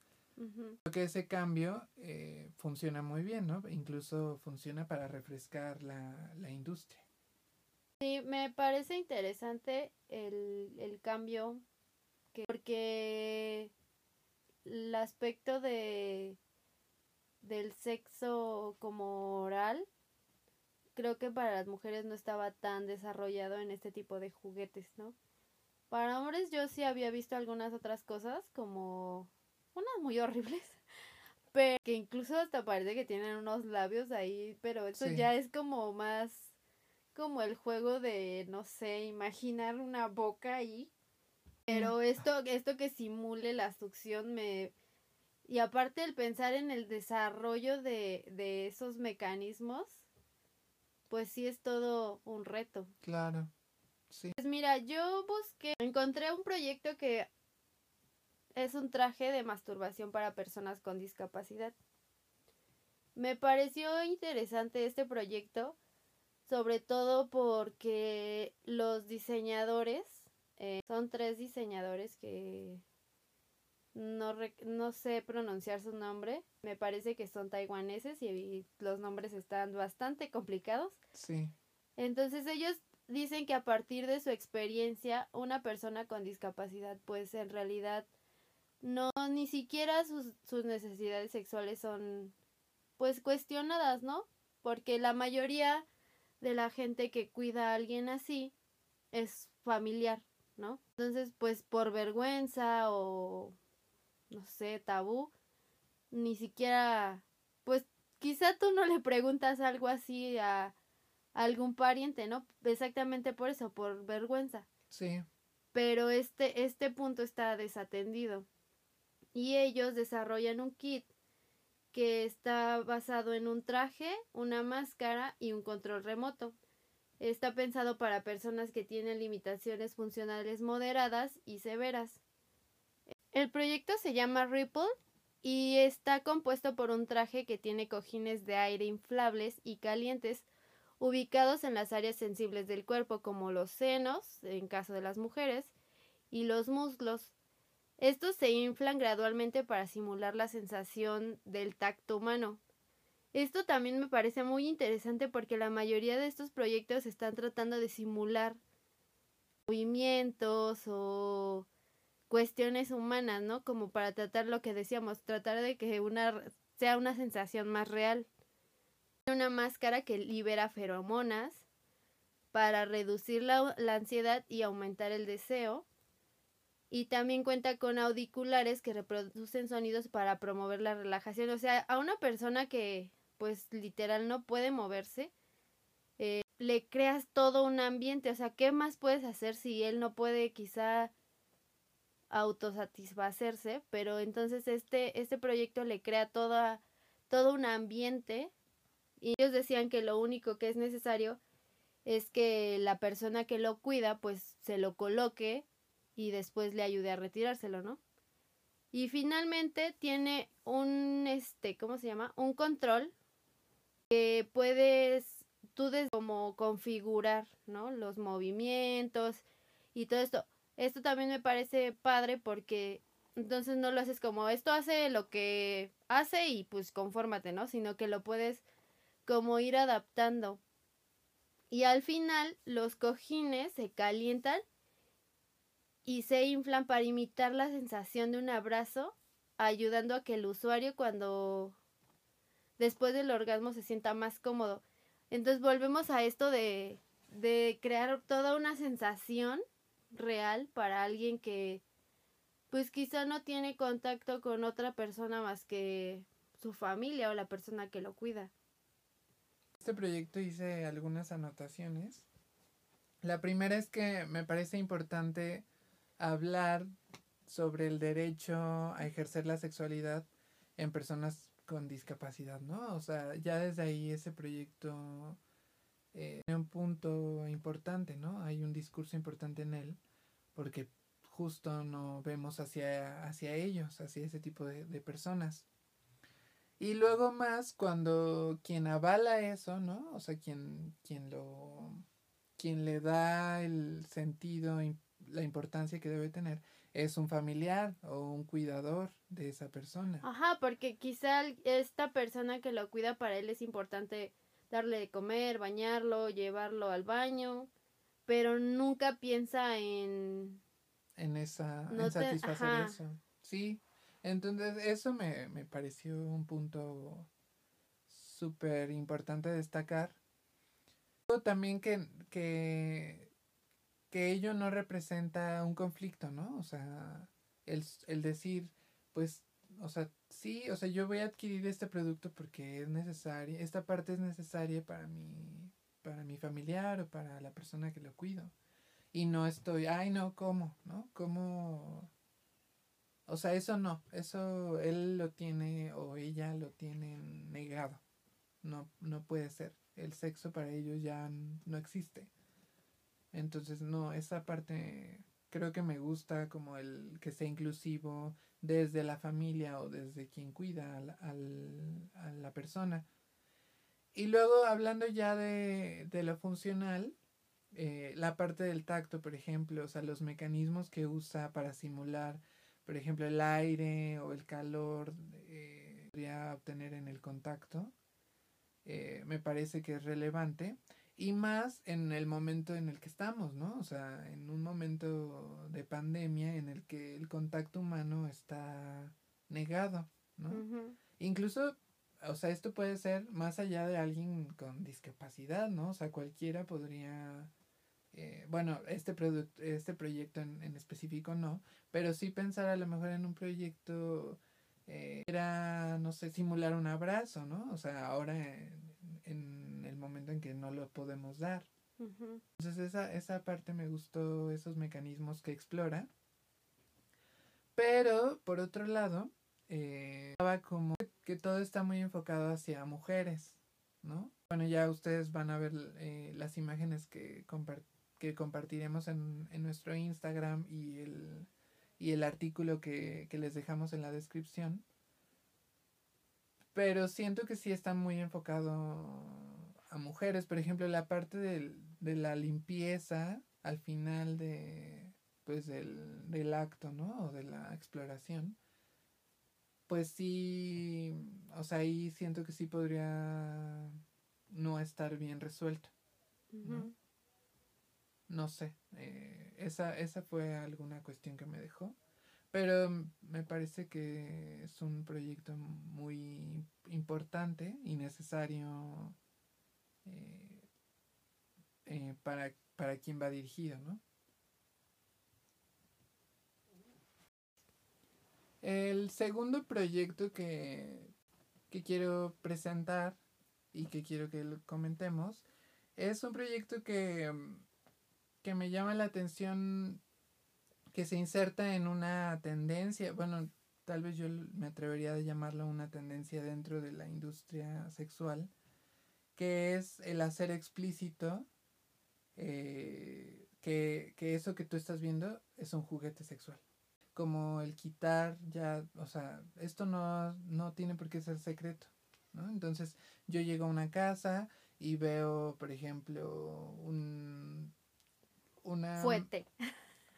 [0.82, 3.62] Porque ese cambio eh, funciona muy bien, ¿no?
[3.68, 7.04] Incluso funciona para refrescar la, la industria.
[8.00, 11.60] Sí, me parece interesante el, el cambio,
[12.32, 13.70] que, porque
[14.64, 16.36] el aspecto de
[17.42, 19.84] del sexo como oral,
[20.94, 25.14] creo que para las mujeres no estaba tan desarrollado en este tipo de juguetes, ¿no?
[25.88, 29.28] Para hombres yo sí había visto algunas otras cosas, como
[29.74, 30.62] unas muy horribles,
[31.52, 35.92] pero que incluso hasta parece que tienen unos labios ahí, pero eso ya es como
[35.92, 36.32] más
[37.14, 40.90] como el juego de, no sé, imaginar una boca ahí.
[41.64, 44.72] Pero esto, esto que simule la succión me,
[45.46, 50.00] y aparte el pensar en el desarrollo de, de esos mecanismos,
[51.08, 52.88] pues sí es todo un reto.
[53.00, 53.48] Claro,
[54.08, 54.32] sí.
[54.34, 57.28] Pues mira, yo busqué, encontré un proyecto que
[58.54, 61.74] es un traje de masturbación para personas con discapacidad.
[63.14, 65.76] Me pareció interesante este proyecto,
[66.48, 70.04] sobre todo porque los diseñadores,
[70.56, 72.78] eh, son tres diseñadores que
[73.94, 74.34] no,
[74.64, 76.42] no sé pronunciar su nombre.
[76.62, 80.92] Me parece que son taiwaneses y, los nombres están bastante complicados.
[81.12, 81.50] Sí.
[81.96, 87.50] Entonces ellos dicen que a partir de su experiencia, una persona con discapacidad, pues en
[87.50, 88.06] realidad
[88.82, 92.34] no, ni siquiera sus, sus necesidades sexuales son
[92.98, 94.26] pues cuestionadas, ¿no?
[94.60, 95.86] Porque la mayoría
[96.40, 98.52] de la gente que cuida a alguien así
[99.12, 100.20] es familiar,
[100.56, 100.80] ¿no?
[100.90, 103.54] Entonces, pues por vergüenza o
[104.30, 105.32] no sé, tabú,
[106.10, 107.22] ni siquiera,
[107.64, 107.86] pues
[108.18, 110.74] quizá tú no le preguntas algo así a,
[111.34, 112.46] algún pariente, ¿no?
[112.64, 114.66] Exactamente por eso, por vergüenza.
[114.88, 115.22] Sí.
[115.72, 118.44] Pero este, este punto está desatendido.
[119.32, 121.04] Y ellos desarrollan un kit
[121.92, 126.52] que está basado en un traje, una máscara y un control remoto.
[127.20, 132.20] Está pensado para personas que tienen limitaciones funcionales moderadas y severas.
[133.32, 134.88] El proyecto se llama Ripple
[135.42, 140.42] y está compuesto por un traje que tiene cojines de aire inflables y calientes
[140.98, 145.72] ubicados en las áreas sensibles del cuerpo como los senos, en caso de las mujeres,
[146.30, 147.32] y los muslos.
[148.02, 152.58] Estos se inflan gradualmente para simular la sensación del tacto humano.
[153.32, 157.88] Esto también me parece muy interesante porque la mayoría de estos proyectos están tratando de
[157.88, 158.56] simular
[159.68, 161.68] movimientos o
[162.26, 163.62] cuestiones humanas, ¿no?
[163.62, 166.42] Como para tratar lo que decíamos, tratar de que una
[166.78, 168.26] sea una sensación más real.
[169.28, 171.68] Una máscara que libera feromonas
[172.50, 175.86] para reducir la, la ansiedad y aumentar el deseo.
[176.94, 181.48] Y también cuenta con auriculares que reproducen sonidos para promover la relajación.
[181.48, 185.32] O sea, a una persona que pues literal no puede moverse,
[186.18, 188.28] eh, le creas todo un ambiente.
[188.28, 191.10] O sea, ¿qué más puedes hacer si él no puede quizá
[192.28, 196.82] autosatisfacerse, pero entonces este, este proyecto le crea toda,
[197.28, 198.52] todo un ambiente
[199.18, 201.40] y ellos decían que lo único que es necesario
[202.04, 205.66] es que la persona que lo cuida pues se lo coloque
[206.16, 207.98] y después le ayude a retirárselo, ¿no?
[208.90, 212.32] Y finalmente tiene un, este, ¿cómo se llama?
[212.36, 213.12] Un control
[214.10, 215.24] que puedes
[215.74, 217.90] tú des como configurar, ¿no?
[217.90, 219.36] Los movimientos
[219.94, 220.44] y todo esto.
[220.76, 223.02] Esto también me parece padre porque
[223.36, 227.66] entonces no lo haces como esto hace lo que hace y pues confórmate, ¿no?
[227.66, 228.62] Sino que lo puedes
[229.24, 230.58] como ir adaptando.
[231.70, 234.60] Y al final los cojines se calientan
[236.04, 239.14] y se inflan para imitar la sensación de un abrazo,
[239.56, 241.72] ayudando a que el usuario cuando
[242.78, 244.82] después del orgasmo se sienta más cómodo.
[245.30, 249.60] Entonces volvemos a esto de, de crear toda una sensación
[250.10, 251.82] real para alguien que
[252.70, 256.24] pues quizá no tiene contacto con otra persona más que
[256.60, 258.50] su familia o la persona que lo cuida.
[259.78, 262.24] Este proyecto hice algunas anotaciones.
[263.20, 265.64] La primera es que me parece importante
[266.18, 266.86] hablar
[267.46, 268.56] sobre el derecho
[268.94, 270.26] a ejercer la sexualidad
[270.76, 272.94] en personas con discapacidad, ¿no?
[272.94, 275.36] O sea, ya desde ahí ese proyecto
[276.14, 278.42] eh, un punto importante, ¿no?
[278.42, 279.98] Hay un discurso importante en él,
[280.54, 280.88] porque
[281.22, 285.66] justo no vemos hacia, hacia ellos, hacia ese tipo de, de personas.
[286.78, 290.10] Y luego más cuando quien avala eso, ¿no?
[290.12, 291.94] O sea, quien, quien lo
[292.62, 294.80] quien le da el sentido,
[295.32, 296.60] la importancia que debe tener,
[296.94, 300.20] es un familiar o un cuidador de esa persona.
[300.22, 304.32] Ajá, porque quizá esta persona que lo cuida para él es importante
[304.70, 307.68] darle de comer, bañarlo, llevarlo al baño,
[308.24, 310.62] pero nunca piensa en...
[311.16, 311.88] En esa...
[311.90, 313.10] en satisfacer eso.
[313.40, 313.80] Sí,
[314.22, 317.26] entonces eso me, me pareció un punto
[318.42, 320.14] súper importante destacar.
[321.44, 323.21] También que, que,
[324.12, 326.56] que ello no representa un conflicto, ¿no?
[326.58, 327.28] O sea,
[327.66, 328.68] el, el decir,
[329.12, 329.42] pues
[329.80, 333.84] o sea, sí, o sea, yo voy a adquirir este producto porque es necesario, esta
[333.84, 335.72] parte es necesaria para mi,
[336.02, 338.48] para mi familiar o para la persona que lo cuido.
[339.12, 340.76] Y no estoy, ay, no, ¿cómo?
[340.84, 341.08] ¿No?
[341.14, 342.10] ¿Cómo?
[343.26, 348.00] O sea, eso no, eso él lo tiene o ella lo tiene negado.
[348.62, 349.74] No, no puede ser.
[349.96, 351.28] El sexo para ellos ya
[351.64, 352.26] no existe.
[353.32, 359.18] Entonces, no, esa parte creo que me gusta como el que sea inclusivo, desde la
[359.18, 363.04] familia o desde quien cuida al, a la persona.
[364.14, 367.14] Y luego hablando ya de, de lo funcional,
[367.74, 372.40] eh, la parte del tacto, por ejemplo, o sea, los mecanismos que usa para simular,
[372.84, 375.14] por ejemplo, el aire o el calor
[375.48, 377.90] eh, podría obtener en el contacto,
[378.84, 380.76] eh, me parece que es relevante
[381.22, 383.78] y más en el momento en el que estamos, ¿no?
[383.78, 389.08] O sea, en un momento de pandemia en el que el contacto humano está
[389.48, 390.50] negado, ¿no?
[391.20, 391.76] Incluso,
[392.26, 395.90] o sea, esto puede ser más allá de alguien con discapacidad, ¿no?
[395.90, 397.48] O sea, cualquiera podría,
[398.14, 399.14] eh, bueno, este,
[399.58, 404.40] este proyecto en, en, específico no, pero sí pensar a lo mejor en un proyecto,
[404.88, 407.70] eh, era, no sé, simular un abrazo, ¿no?
[407.70, 408.82] O sea, ahora en,
[409.24, 409.61] en
[410.02, 411.64] momento en que no lo podemos dar.
[411.98, 416.08] Entonces esa, esa parte me gustó, esos mecanismos que explora.
[417.74, 419.30] Pero, por otro lado,
[419.68, 420.34] eh,
[420.68, 423.54] como que todo está muy enfocado hacia mujeres,
[424.02, 424.30] ¿no?
[424.50, 427.46] Bueno, ya ustedes van a ver eh, las imágenes que,
[428.18, 431.46] que compartiremos en, en, nuestro Instagram y el,
[431.98, 434.84] y el artículo que, que les dejamos en la descripción.
[436.74, 439.51] Pero siento que sí está muy enfocado
[439.92, 440.46] a mujeres.
[440.46, 445.12] Por ejemplo, la parte del, de la limpieza al final de
[445.44, 447.26] pues del, del acto, ¿no?
[447.26, 448.56] O de la exploración.
[449.86, 451.14] Pues sí,
[451.54, 453.90] o sea, ahí siento que sí podría
[454.48, 455.90] no estar bien resuelto.
[456.52, 456.94] ¿no?
[458.28, 461.96] no sé, eh, esa, esa fue alguna cuestión que me dejó.
[462.50, 462.90] Pero
[463.22, 469.14] me parece que es un proyecto muy importante y necesario
[470.06, 470.60] eh,
[471.86, 474.00] eh, para, para quien va dirigido, ¿no?
[478.62, 481.12] El segundo proyecto que,
[481.68, 483.16] que quiero presentar
[483.72, 485.42] y que quiero que lo comentemos
[485.96, 487.32] es un proyecto que,
[488.42, 490.00] que me llama la atención
[490.92, 493.48] que se inserta en una tendencia, bueno,
[493.84, 498.48] tal vez yo me atrevería a llamarlo una tendencia dentro de la industria sexual,
[499.42, 501.44] que es el hacer explícito
[502.36, 506.60] eh, que, que eso que tú estás viendo es un juguete sexual.
[507.12, 511.88] Como el quitar ya, o sea, esto no, no tiene por qué ser secreto,
[512.32, 512.48] ¿no?
[512.50, 512.94] Entonces
[513.26, 517.74] yo llego a una casa y veo, por ejemplo, un...
[518.62, 519.02] Una...
[519.02, 519.48] Fuete.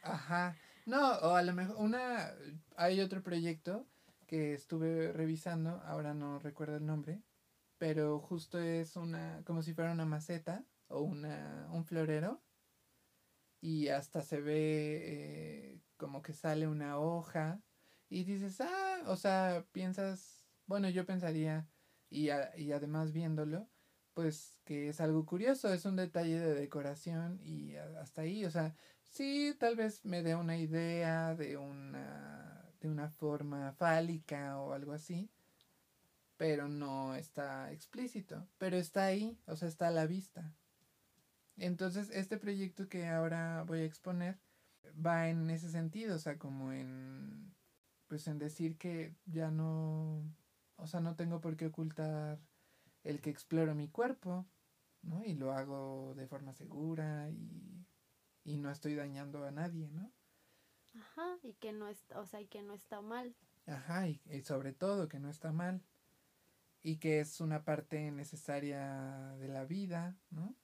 [0.03, 0.55] Ajá.
[0.85, 2.31] No, o a lo mejor una...
[2.75, 3.87] Hay otro proyecto
[4.27, 7.23] que estuve revisando, ahora no recuerdo el nombre,
[7.77, 12.41] pero justo es una, como si fuera una maceta o una, un florero
[13.61, 17.61] y hasta se ve eh, como que sale una hoja
[18.09, 21.67] y dices, ah, o sea, piensas, bueno, yo pensaría
[22.09, 23.69] y, y además viéndolo,
[24.13, 28.75] pues que es algo curioso, es un detalle de decoración y hasta ahí, o sea,
[29.03, 34.93] sí, tal vez me dé una idea de una, de una forma fálica o algo
[34.93, 35.29] así,
[36.37, 40.53] pero no está explícito, pero está ahí, o sea, está a la vista.
[41.57, 44.39] Entonces, este proyecto que ahora voy a exponer
[45.05, 47.55] va en ese sentido, o sea, como en,
[48.07, 50.23] pues en decir que ya no,
[50.75, 52.39] o sea, no tengo por qué ocultar
[53.03, 54.45] el que exploro mi cuerpo,
[55.01, 55.23] ¿no?
[55.23, 57.85] Y lo hago de forma segura y,
[58.43, 60.11] y no estoy dañando a nadie, ¿no?
[60.93, 63.35] Ajá, y que no está, o sea, y que no está mal.
[63.65, 65.81] Ajá, y, y sobre todo que no está mal
[66.85, 70.55] y que es una parte necesaria de la vida, ¿no?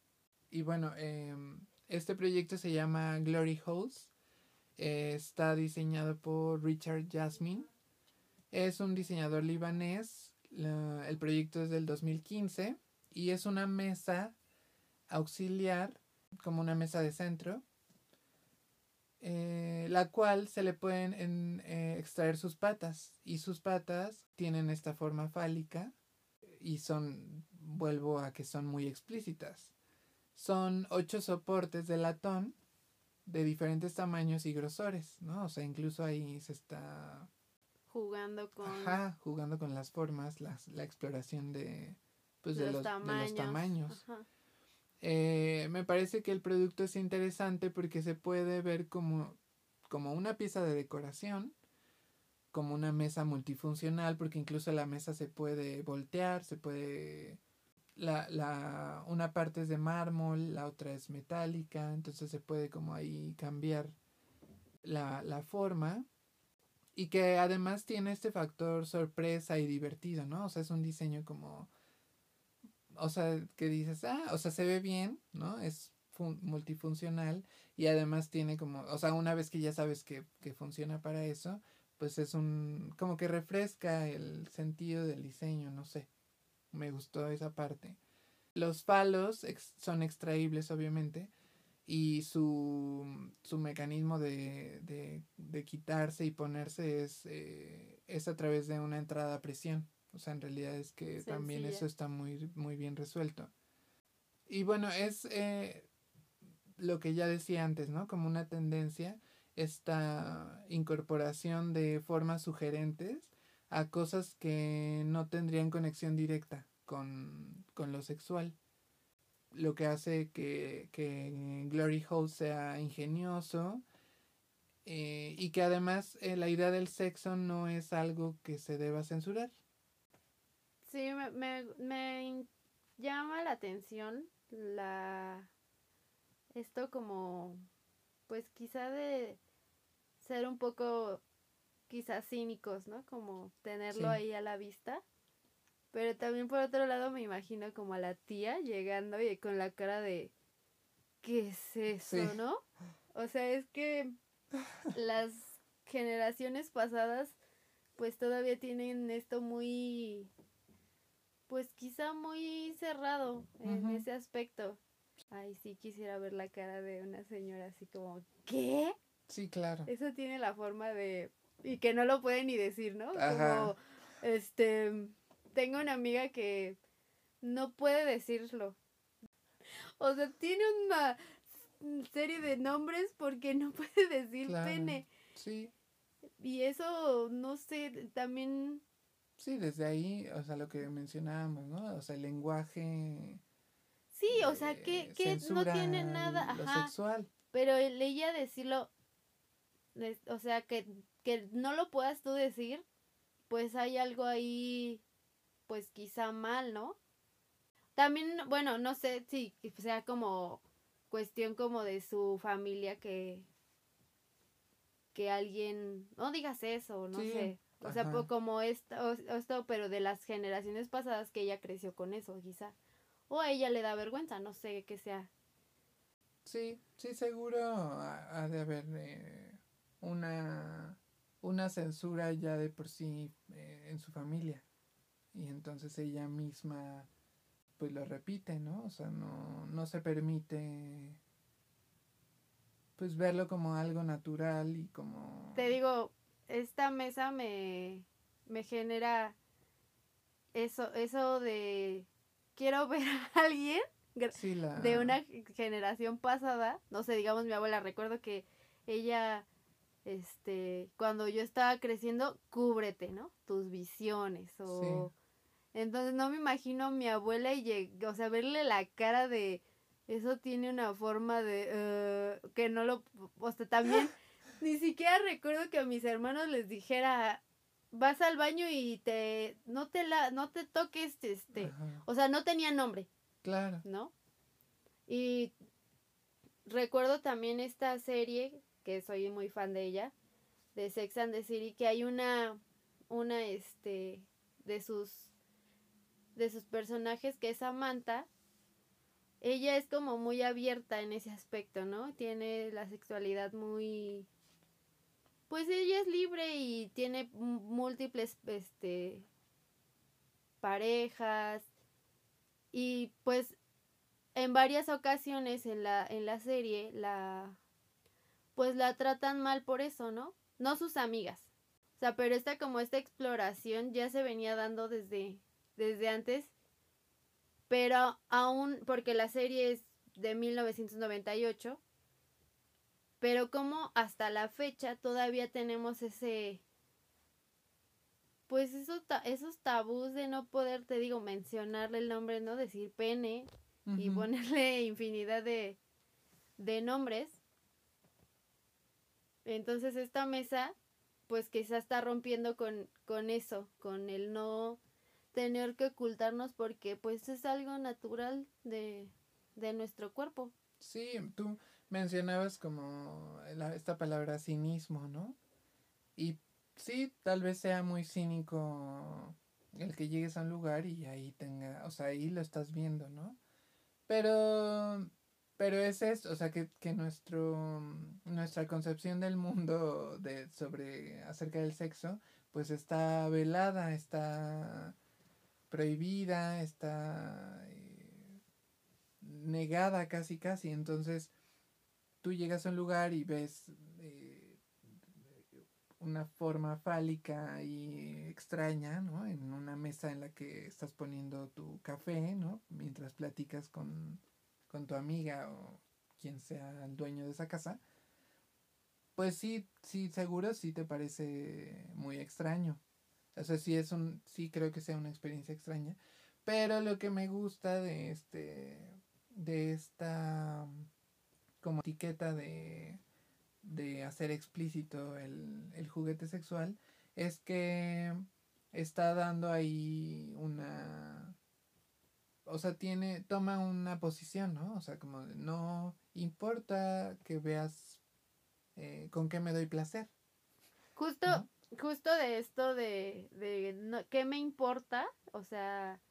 [0.52, 4.08] Y bueno, em, este proyecto se llama Glory Holes.
[4.78, 7.66] está diseñado por Richard Jasmine.
[8.52, 10.32] Es un diseñador libanés.
[10.52, 12.78] el proyecto es del 2015
[13.10, 14.36] y es una mesa
[15.10, 16.00] auxiliar,
[16.44, 17.64] como una mesa de centro,
[19.22, 24.94] eh, la cual se le pueden eh, extraer sus patas y sus patas tienen esta
[24.94, 25.94] forma fálica
[26.64, 29.72] y son, vuelvo a que son muy explícitas.
[30.34, 32.56] Son ocho soportes de latón
[33.26, 35.46] de diferentes tamaños y grosores, ¿no?
[35.46, 37.30] O sea, incluso ahí se está
[37.88, 41.96] jugando con Ajá, jugando con las formas, las, la exploración de
[42.42, 44.06] pues de, los, tamaños.
[45.02, 49.36] Eh, me parece que el producto es interesante porque se puede ver como,
[49.90, 51.54] como una pieza de decoración
[52.52, 57.40] como una mesa multifuncional, porque incluso la mesa se puede voltear, se puede...
[57.96, 62.94] La, la, una parte es de mármol, la otra es metálica, entonces se puede como
[62.94, 63.90] ahí cambiar
[64.84, 66.06] la, la forma
[66.96, 70.46] y que además tiene este factor sorpresa y divertido, ¿no?
[70.46, 71.70] O sea, es un diseño como,
[72.96, 75.60] o sea, que dices, ah, o sea, se ve bien, ¿no?
[75.60, 75.92] Es
[76.42, 77.44] multifuncional
[77.76, 81.26] y además tiene como, o sea, una vez que ya sabes que, que funciona para
[81.26, 81.62] eso,
[82.02, 86.10] pues es un, como que refresca el sentido del diseño, no sé,
[86.72, 87.96] me gustó esa parte.
[88.56, 89.46] Los palos
[89.78, 91.30] son extraíbles, obviamente,
[91.86, 98.66] y su, su mecanismo de, de, de, quitarse y ponerse es, eh, es a través
[98.66, 99.88] de una entrada a presión.
[100.12, 103.48] O sea, en realidad es que también eso está muy, muy bien resuelto.
[104.48, 105.88] Y bueno, es eh,
[106.78, 108.08] lo que ya decía antes, ¿no?
[108.08, 109.22] Como una tendencia
[109.64, 113.32] esta incorporación de formas sugerentes
[113.70, 118.54] a cosas que no tendrían conexión directa con, con lo sexual.
[119.52, 121.32] lo que hace que, que
[121.70, 123.82] Glory Hole sea ingenioso
[124.86, 129.04] eh, y que además eh, la idea del sexo no es algo que se deba
[129.04, 129.52] censurar.
[130.92, 132.46] Sí, me, me, me
[132.98, 135.50] llama la atención la
[136.54, 137.58] esto como
[138.28, 139.38] pues quizá de
[140.22, 141.22] ser un poco
[141.88, 143.06] quizás cínicos, ¿no?
[143.06, 145.04] Como tenerlo ahí a la vista.
[145.92, 149.72] Pero también por otro lado me imagino como a la tía llegando y con la
[149.72, 150.32] cara de
[151.22, 152.56] ¿qué es eso, no?
[153.14, 154.10] O sea, es que
[154.96, 155.34] las
[155.86, 157.36] generaciones pasadas
[157.96, 160.30] pues todavía tienen esto muy
[161.48, 164.78] pues quizá muy cerrado en ese aspecto.
[165.30, 168.94] Ay, sí quisiera ver la cara de una señora así como ¿qué?
[169.32, 169.86] Sí, claro.
[169.88, 171.32] Eso tiene la forma de
[171.64, 173.14] y que no lo puede ni decir, ¿no?
[173.14, 173.76] Como
[174.22, 175.08] este
[175.54, 176.78] tengo una amiga que
[177.42, 178.76] no puede decirlo.
[179.98, 181.18] O sea, tiene una
[182.12, 185.08] serie de nombres porque no puede decir pene.
[185.36, 185.70] Sí.
[186.38, 188.82] Y eso, no sé, también...
[189.36, 191.96] Sí, desde ahí, o sea, lo que mencionábamos, ¿no?
[191.96, 193.40] O sea, el lenguaje...
[194.10, 196.54] Sí, o sea, que, que no tiene nada...
[196.54, 197.28] Lo sexual.
[197.50, 198.92] Pero ella decirlo,
[200.28, 200.86] o sea, que,
[201.24, 202.84] que no lo puedas tú decir,
[203.48, 205.02] pues hay algo ahí,
[205.68, 206.98] pues quizá mal, ¿no?
[207.96, 210.62] También, bueno, no sé si sea como
[211.10, 213.44] cuestión como de su familia que
[215.14, 217.60] que alguien no digas eso no sé.
[217.82, 222.40] O sea como esto, esto pero de las generaciones pasadas que ella creció con eso
[222.42, 222.74] quizá.
[223.28, 225.30] O a ella le da vergüenza no sé qué sea.
[226.46, 229.51] Sí sí seguro ha, de haber eh,
[230.02, 230.98] una
[231.42, 234.64] una censura ya de por sí eh, en su familia
[235.34, 237.08] y entonces ella misma
[237.78, 238.84] pues lo repite, ¿no?
[238.84, 241.16] O sea, no, no se permite
[242.96, 245.52] pues verlo como algo natural y como...
[245.56, 246.12] Te digo,
[246.48, 248.04] esta mesa me,
[248.46, 249.36] me genera
[250.54, 252.06] eso, eso de
[252.54, 253.82] quiero ver a alguien
[254.14, 255.24] de una
[255.56, 258.46] generación pasada, no sé, digamos mi abuela, recuerdo que
[258.86, 259.46] ella,
[260.06, 263.32] este, cuando yo estaba creciendo, cúbrete, ¿no?
[263.46, 265.12] Tus visiones o...
[265.74, 269.62] Entonces no me imagino a mi abuela y, o sea, verle la cara de,
[270.08, 273.04] eso tiene una forma de, eh, que no lo,
[273.40, 274.10] o sea, también,
[274.62, 277.42] ni siquiera recuerdo que a mis hermanos les dijera,
[277.92, 281.72] vas al baño y te, no te la, no te toques, este,
[282.06, 283.08] o sea, no tenía nombre.
[283.42, 283.82] Claro.
[283.86, 284.12] ¿No?
[285.08, 285.54] Y
[286.66, 290.14] recuerdo también esta serie, que soy muy fan de ella,
[290.76, 292.58] de Sex and the City, que hay una,
[293.10, 294.22] una, este,
[294.66, 295.28] de sus
[296.36, 298.26] de sus personajes, que es Samantha,
[299.42, 302.14] ella es como muy abierta en ese aspecto, ¿no?
[302.14, 304.28] Tiene la sexualidad muy...
[305.48, 309.22] Pues ella es libre y tiene múltiples, este,
[310.62, 311.64] parejas.
[312.72, 313.56] Y pues
[314.36, 317.54] en varias ocasiones en la, en la serie la
[318.56, 320.36] pues la tratan mal por eso, ¿no?
[320.58, 321.42] No sus amigas.
[321.96, 325.40] O sea, pero esta como esta exploración ya se venía dando desde
[325.76, 326.46] desde antes,
[327.68, 329.84] pero aún, porque la serie es
[330.16, 331.80] de 1998,
[333.20, 336.62] pero como hasta la fecha todavía tenemos ese,
[338.48, 342.56] pues esos, esos tabús de no poder, te digo, mencionarle el nombre, ¿no?
[342.56, 343.46] Decir pene
[343.98, 345.78] y ponerle infinidad de,
[346.58, 347.41] de nombres.
[349.46, 350.74] Entonces esta mesa,
[351.28, 354.80] pues quizá está rompiendo con, con eso, con el no
[355.34, 359.08] tener que ocultarnos porque pues es algo natural de,
[359.56, 360.52] nuestro cuerpo.
[360.80, 361.58] Sí, tú
[361.90, 363.40] mencionabas como
[363.76, 365.36] esta palabra cinismo, ¿no?
[366.16, 366.38] Y
[366.76, 369.36] sí, tal vez sea muy cínico
[369.78, 373.08] el que llegues a un lugar y ahí tenga, o sea, ahí lo estás viendo,
[373.10, 373.38] ¿no?
[374.08, 375.10] Pero,
[375.62, 377.96] pero es esto, o sea, que, que nuestro,
[378.26, 382.20] nuestra concepción del mundo de, sobre, acerca del sexo,
[382.52, 384.96] pues está velada, está
[385.70, 388.42] prohibida, está eh,
[389.22, 390.70] negada casi casi.
[390.70, 391.30] Entonces
[392.24, 393.66] tú llegas a un lugar y ves
[394.00, 394.58] eh,
[396.00, 399.28] una forma fálica y extraña, ¿no?
[399.28, 402.64] En una mesa en la que estás poniendo tu café, ¿no?
[402.70, 404.20] Mientras platicas con,
[404.72, 405.80] con tu amiga o
[406.20, 407.80] quien sea el dueño de esa casa.
[409.16, 412.80] Pues sí, sí, seguro sí te parece muy extraño.
[413.36, 415.96] O sea, sí es un, sí creo que sea una experiencia extraña.
[416.46, 418.78] Pero lo que me gusta de este,
[419.30, 420.66] de esta
[421.62, 422.98] como etiqueta de,
[423.62, 426.76] de hacer explícito el, el juguete sexual
[427.16, 428.14] es que
[428.72, 431.31] está dando ahí una
[432.52, 434.76] o sea, tiene, toma una posición, ¿no?
[434.76, 438.02] O sea, como no importa que veas
[438.76, 440.10] eh, con qué me doy placer.
[440.94, 441.28] Justo,
[441.80, 446.02] justo de esto de, de no, qué me importa, o sea,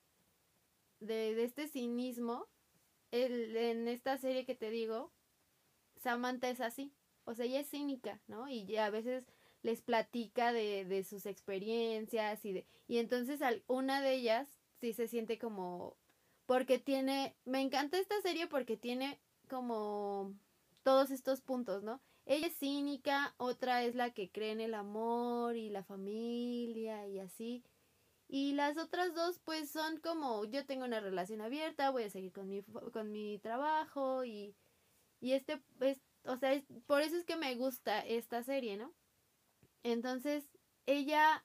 [1.01, 2.49] de, de este cinismo,
[3.11, 5.13] el, en esta serie que te digo,
[5.97, 8.49] Samantha es así, o sea, ella es cínica, ¿no?
[8.49, 9.27] Y a veces
[9.63, 14.49] les platica de, de sus experiencias y de, y entonces al, una de ellas
[14.81, 15.99] sí se siente como,
[16.51, 20.35] porque tiene, me encanta esta serie porque tiene como
[20.83, 22.03] todos estos puntos, ¿no?
[22.27, 27.21] Ella es cínica, otra es la que cree en el amor y la familia y
[27.21, 27.63] así.
[28.27, 32.33] Y las otras dos pues son como yo tengo una relación abierta, voy a seguir
[32.33, 34.57] con mi, con mi trabajo y,
[35.21, 38.93] y este es, o sea, por eso es que me gusta esta serie, ¿no?
[39.85, 40.51] Entonces,
[40.87, 41.45] ella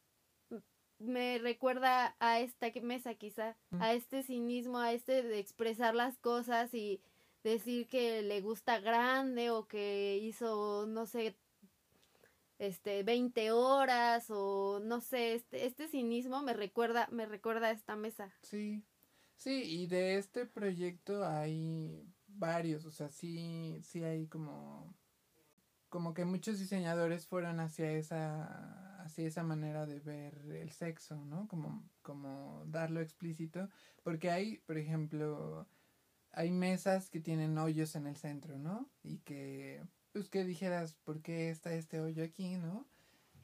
[0.99, 6.73] me recuerda a esta mesa quizá, a este cinismo, a este de expresar las cosas
[6.73, 7.01] y
[7.43, 11.37] decir que le gusta grande o que hizo, no sé,
[12.57, 17.95] este, 20 horas o no sé, este, este cinismo me recuerda, me recuerda a esta
[17.95, 18.33] mesa.
[18.41, 18.83] Sí,
[19.35, 24.93] sí, y de este proyecto hay varios, o sea, sí, sí hay como,
[25.95, 31.47] como que muchos diseñadores fueron hacia esa, hacia esa manera de ver el sexo, ¿no?
[31.47, 33.69] Como, como darlo explícito,
[34.03, 35.69] porque hay, por ejemplo,
[36.33, 38.89] hay mesas que tienen hoyos en el centro, ¿no?
[39.03, 42.85] Y que, pues que dijeras, ¿por qué está este hoyo aquí, no?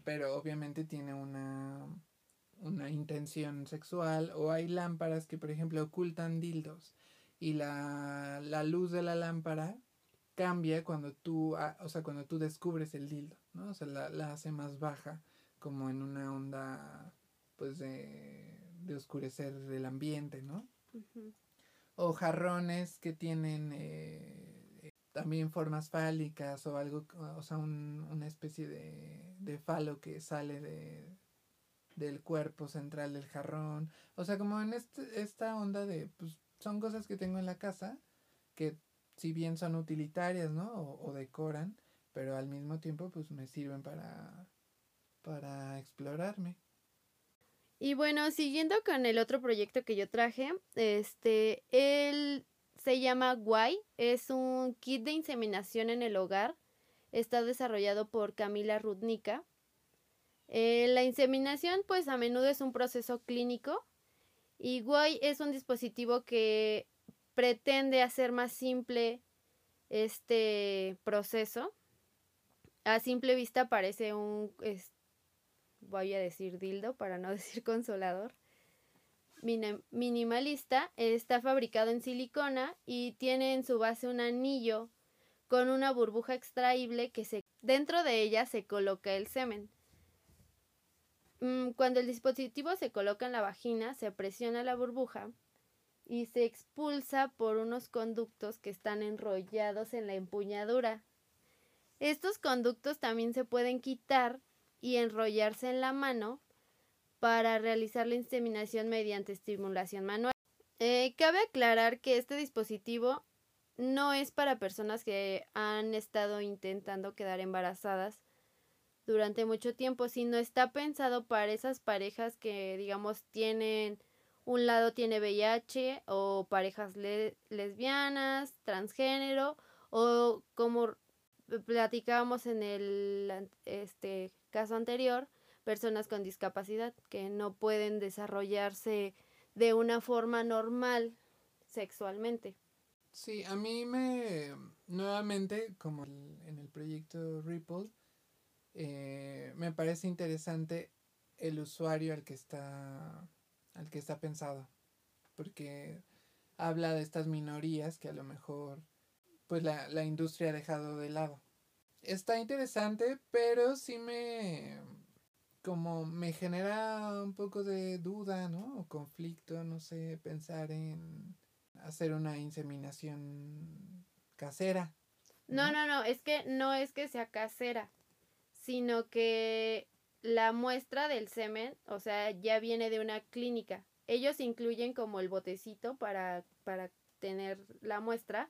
[0.04, 1.88] Pero obviamente tiene una,
[2.58, 4.30] una intención sexual.
[4.36, 6.98] O hay lámparas que, por ejemplo, ocultan dildos.
[7.40, 9.78] Y la, la luz de la lámpara
[10.42, 13.70] cambia cuando tú, ah, o sea, cuando tú descubres el dildo, ¿no?
[13.70, 15.22] O sea, la, la hace más baja,
[15.60, 17.14] como en una onda,
[17.58, 20.68] pues, de, de oscurecer el ambiente, ¿no?
[21.96, 27.06] o jarrones que tienen eh, también formas fálicas o algo,
[27.38, 31.18] o sea, un, una especie de, de falo que sale de,
[31.96, 33.92] del cuerpo central del jarrón.
[34.16, 37.58] O sea, como en este, esta onda de, pues, son cosas que tengo en la
[37.58, 38.00] casa
[38.56, 38.78] que
[39.22, 40.98] si bien son utilitarias, ¿no?
[41.04, 41.78] O, decoran,
[42.12, 44.48] pero al mismo tiempo, pues, me sirven para,
[45.22, 46.58] para explorarme.
[47.78, 52.46] Y bueno, siguiendo con el otro proyecto que yo traje, este, él
[52.78, 56.56] se llama Guay, es un kit de inseminación en el hogar,
[57.12, 59.44] está desarrollado por Camila Rudnica.
[60.48, 63.86] Eh, la inseminación, pues a menudo es un proceso clínico
[64.58, 66.88] y Guay es un dispositivo que
[67.42, 69.20] pretende hacer más simple
[69.90, 71.74] este proceso.
[72.84, 74.54] A simple vista parece un,
[75.80, 78.36] voy a decir dildo para no decir consolador,
[79.42, 84.92] minimalista, está fabricado en silicona y tiene en su base un anillo
[85.48, 89.68] con una burbuja extraíble que se dentro de ella se coloca el semen.
[91.40, 95.32] Mm, cuando el dispositivo se coloca en la vagina, se presiona la burbuja
[96.12, 101.06] y se expulsa por unos conductos que están enrollados en la empuñadura.
[102.02, 104.42] Estos conductos también se pueden quitar
[104.82, 106.42] y enrollarse en la mano
[107.20, 110.34] para realizar la inseminación mediante estimulación manual.
[110.80, 113.24] Eh, cabe aclarar que este dispositivo
[113.78, 118.20] no es para personas que han estado intentando quedar embarazadas
[119.08, 124.04] durante mucho tiempo, sino está pensado para esas parejas que, digamos, tienen
[124.46, 129.58] un lado tiene VIH o parejas lesbianas, transgénero
[129.90, 130.96] o como
[131.66, 135.28] platicábamos en el este caso anterior,
[135.64, 139.16] personas con discapacidad que no pueden desarrollarse
[139.54, 141.16] de una forma normal
[141.66, 142.56] sexualmente.
[143.12, 144.56] Sí, a mí me,
[144.88, 147.90] nuevamente, como en el proyecto Ripple,
[148.74, 150.92] eh, me parece interesante
[151.38, 153.28] el usuario al que está,
[153.74, 154.70] al que está pensado,
[155.36, 156.04] porque
[156.58, 158.84] habla de estas minorías que a lo mejor,
[159.48, 161.42] pues la, la industria ha dejado de lado
[162.02, 164.80] está interesante, pero sí me
[165.62, 168.80] como me genera un poco de duda, ¿no?
[168.80, 171.38] O conflicto, no sé, pensar en
[171.84, 174.06] hacer una inseminación
[174.36, 174.96] casera.
[175.48, 177.92] No, no, no, es que no es que sea casera,
[178.54, 179.88] sino que
[180.22, 183.86] la muestra del semen, o sea, ya viene de una clínica.
[184.08, 188.50] Ellos incluyen como el botecito para, para tener la muestra,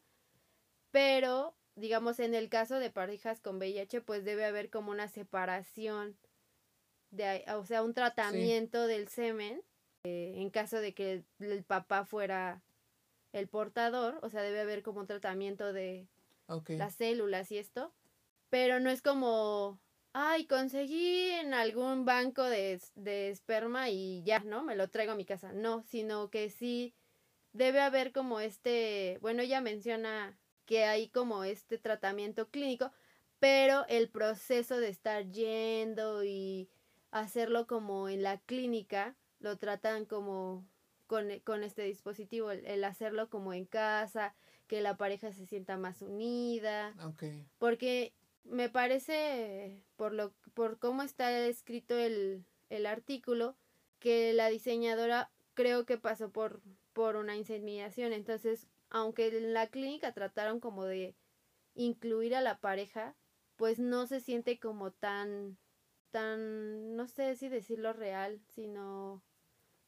[0.92, 6.18] pero digamos en el caso de parejas con VIH pues debe haber como una separación
[7.12, 9.62] de, o sea, un tratamiento del semen
[10.04, 12.64] eh, en caso de que el, papá fuera
[13.34, 16.08] el portador, o sea, debe haber como un tratamiento de
[16.68, 17.94] las células y esto,
[18.50, 19.80] pero no es como,
[20.14, 24.64] ay, conseguí en algún banco de, de esperma y ya, ¿no?
[24.64, 26.94] Me lo traigo a mi casa, no, sino que sí
[27.54, 32.92] debe haber como este, bueno, ella menciona que hay como este tratamiento clínico,
[33.40, 36.70] pero el proceso de estar yendo y
[37.12, 40.66] hacerlo como en la clínica, lo tratan como
[41.08, 44.34] con, con este dispositivo, el, hacerlo como en casa,
[44.68, 46.96] que la pareja se sienta más unida.
[47.58, 53.56] Porque me parece, por, lo, por cómo está escrito el, el artículo,
[54.00, 56.62] que la diseñadora creo que pasó por,
[56.94, 58.14] por una inseminación.
[58.14, 61.16] Entonces, aunque en la clínica trataron como de
[61.76, 63.16] incluir a la pareja,
[63.56, 65.58] pues no se siente como tan,
[66.10, 69.22] tan, no sé si decirlo real, sino,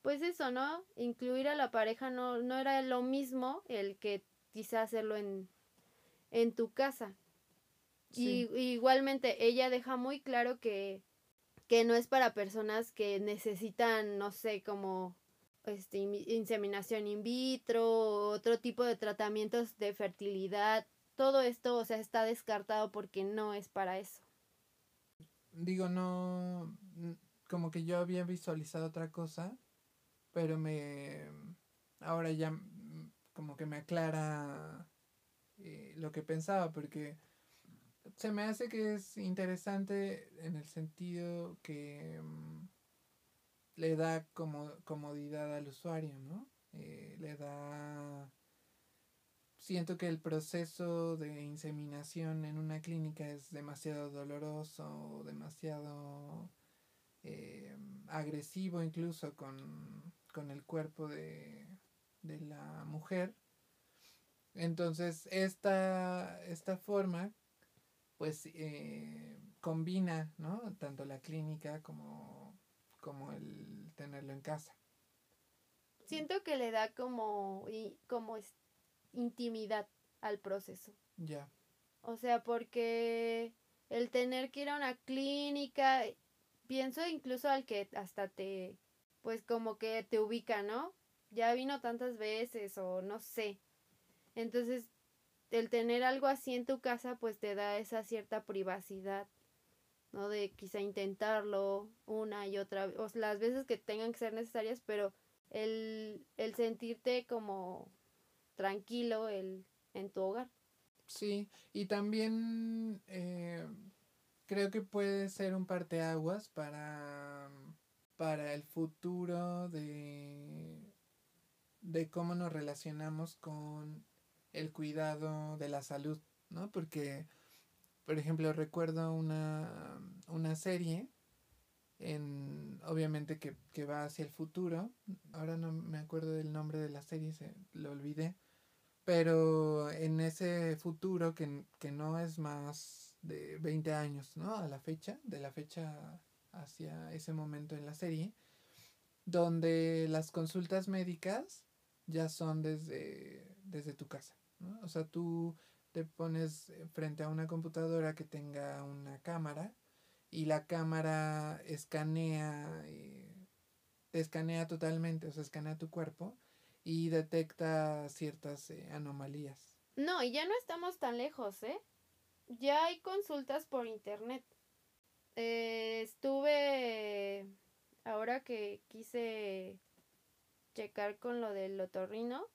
[0.01, 0.85] pues eso, ¿no?
[0.95, 5.49] Incluir a la pareja no, no era lo mismo el que quizá hacerlo en,
[6.31, 7.15] en tu casa.
[8.15, 11.01] Y igualmente ella deja muy claro que,
[11.67, 15.15] que no es para personas que necesitan, no sé, como
[15.65, 20.85] este, inseminación in vitro, otro tipo de tratamientos de fertilidad.
[21.15, 24.21] Todo esto, o sea, está descartado porque no es para eso.
[25.51, 26.75] Digo, no,
[27.47, 29.55] como que yo había visualizado otra cosa,
[30.31, 31.27] pero me,
[31.99, 32.59] ahora ya
[33.33, 34.87] como que me aclara
[35.57, 37.17] eh, lo que pensaba, porque
[38.15, 42.67] se me hace que es interesante en el sentido que mm,
[43.75, 46.49] le da como comodidad al usuario, ¿no?
[46.73, 48.31] Eh, le da...
[49.57, 56.51] Siento que el proceso de inseminación en una clínica es demasiado doloroso, demasiado
[57.23, 57.77] eh,
[58.07, 60.13] agresivo incluso con,
[60.49, 61.65] el cuerpo de,
[62.23, 63.35] de, la mujer.
[64.53, 67.31] Entonces, esta, esta forma,
[68.23, 70.73] pues, eh, combina, ¿no?
[70.79, 72.57] Tanto la clínica como
[73.01, 74.73] como el tenerlo en casa.
[76.05, 78.37] Siento que le da como, y, como
[79.11, 79.89] intimidad
[80.21, 80.93] al proceso.
[81.17, 81.51] Ya.
[82.01, 83.53] O sea, porque
[83.89, 86.03] el tener que ir a una clínica,
[86.65, 88.77] pienso incluso al que hasta te,
[89.21, 90.95] pues como que te ubica, ¿no?
[91.29, 93.59] Ya vino tantas veces o no sé.
[94.33, 94.92] Entonces,
[95.59, 99.27] el tener algo así en tu casa, pues te da esa cierta privacidad
[100.13, 100.29] ¿no?
[100.29, 104.81] De quizá intentarlo una y otra vez, o las veces que tengan que ser necesarias,
[104.85, 105.11] pero
[105.49, 107.91] el, el sentirte como
[108.55, 110.49] tranquilo el, en tu hogar.
[111.07, 113.67] Sí, y también eh,
[114.45, 117.51] creo que puede ser un parteaguas para,
[118.15, 120.79] para el futuro de,
[121.81, 124.05] de cómo nos relacionamos con
[124.53, 126.71] el cuidado de la salud, ¿no?
[126.71, 127.27] Porque
[128.05, 129.97] por ejemplo, recuerdo una,
[130.27, 131.07] una serie,
[131.99, 134.91] en, obviamente que, que, va hacia el futuro.
[135.31, 138.35] Ahora no me acuerdo del nombre de la serie, se, lo olvidé.
[139.05, 144.55] Pero en ese futuro que, que no es más de 20 años, ¿no?
[144.55, 146.19] A la fecha, de la fecha
[146.51, 148.33] hacia ese momento en la serie,
[149.25, 151.63] donde las consultas médicas
[152.05, 153.32] ya son desde,
[153.73, 154.79] desde tu casa, ¿no?
[154.81, 155.57] O sea, tú
[155.91, 159.73] te pones eh, frente a una computadora que tenga una cámara
[160.29, 163.35] y la cámara escanea, eh,
[164.11, 166.37] te escanea totalmente, o sea, escanea tu cuerpo
[166.83, 169.75] y detecta ciertas eh, anomalías.
[169.95, 171.79] No, y ya no estamos tan lejos, ¿eh?
[172.47, 174.43] Ya hay consultas por internet.
[175.35, 176.27] estuve,
[178.03, 179.79] ahora que quise
[180.73, 182.47] checar con lo del otorrino,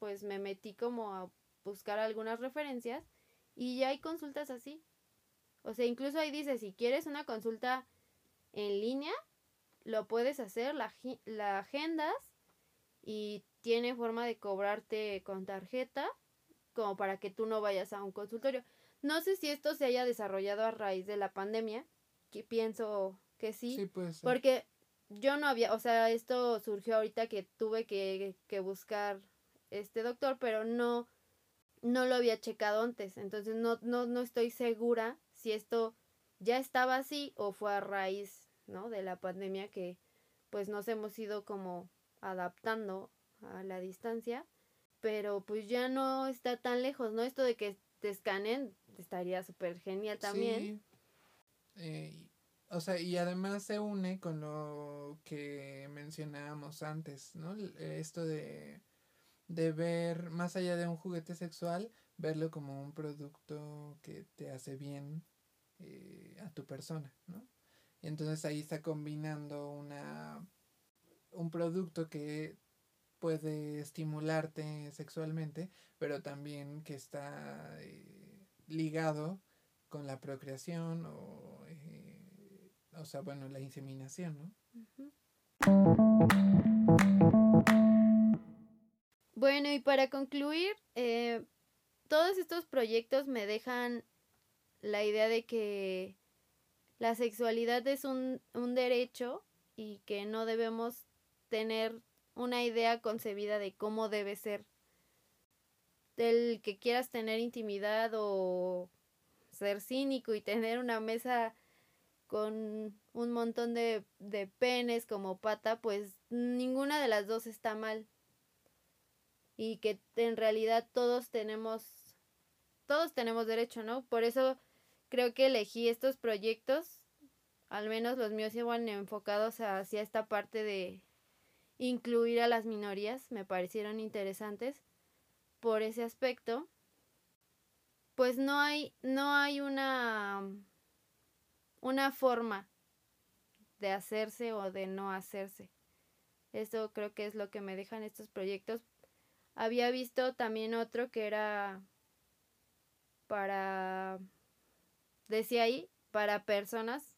[0.00, 1.30] pues me metí como a
[1.62, 3.04] buscar algunas referencias
[3.54, 4.82] y ya hay consultas así.
[5.62, 7.86] O sea, incluso ahí dice, si quieres una consulta
[8.52, 9.12] en línea,
[9.84, 10.92] lo puedes hacer, la,
[11.26, 12.34] la agendas
[13.02, 16.08] y tiene forma de cobrarte con tarjeta
[16.72, 18.64] como para que tú no vayas a un consultorio.
[19.02, 21.86] No sé si esto se haya desarrollado a raíz de la pandemia,
[22.30, 23.90] que pienso que sí, sí
[24.22, 24.66] porque
[25.10, 29.20] yo no había, o sea, esto surgió ahorita que tuve que, que buscar
[29.70, 31.08] este doctor, pero no,
[31.82, 35.96] no lo había checado antes, entonces no, no, no estoy segura si esto
[36.38, 38.88] ya estaba así o fue a raíz, ¿no?
[38.90, 39.98] De la pandemia que
[40.50, 41.90] pues nos hemos ido como
[42.20, 43.10] adaptando
[43.42, 44.46] a la distancia.
[45.00, 47.22] pero pues ya no está tan lejos, ¿no?
[47.22, 50.82] Esto de que te escanen estaría súper genial también.
[51.76, 51.82] Sí.
[51.82, 52.28] Eh,
[52.68, 57.56] o sea, y además se une con lo que mencionábamos antes, ¿no?
[57.78, 58.80] Esto de,
[59.50, 64.76] de ver, más allá de un juguete sexual, verlo como un producto que te hace
[64.76, 65.24] bien
[65.80, 67.44] eh, a tu persona, ¿no?
[68.00, 70.46] Entonces ahí está combinando una
[71.32, 72.56] un producto que
[73.18, 79.40] puede estimularte sexualmente, pero también que está eh, ligado
[79.88, 84.54] con la procreación o, eh, o sea, bueno, la inseminación, ¿no?
[89.80, 91.42] Y para concluir, eh,
[92.06, 94.04] todos estos proyectos me dejan
[94.82, 96.18] la idea de que
[96.98, 99.42] la sexualidad es un, un derecho
[99.76, 101.06] y que no debemos
[101.48, 101.98] tener
[102.34, 104.66] una idea concebida de cómo debe ser.
[106.14, 108.90] Del que quieras tener intimidad o
[109.50, 111.56] ser cínico y tener una mesa
[112.26, 118.06] con un montón de, de penes como pata, pues ninguna de las dos está mal.
[119.60, 121.84] Y que en realidad todos tenemos,
[122.86, 124.06] todos tenemos derecho, ¿no?
[124.06, 124.58] Por eso
[125.10, 127.02] creo que elegí estos proyectos,
[127.68, 131.02] al menos los míos iban enfocados hacia esta parte de,
[131.80, 134.84] incluir a las minorías me parecieron interesantes
[135.60, 136.68] por ese aspecto
[138.14, 140.46] pues no hay no hay una
[141.80, 142.68] una forma
[143.78, 145.70] de hacerse o de no hacerse
[146.52, 148.89] eso creo que es lo que me dejan estos proyectos
[149.54, 151.82] había visto también otro que era
[153.26, 154.18] para
[155.28, 157.14] decía ahí para personas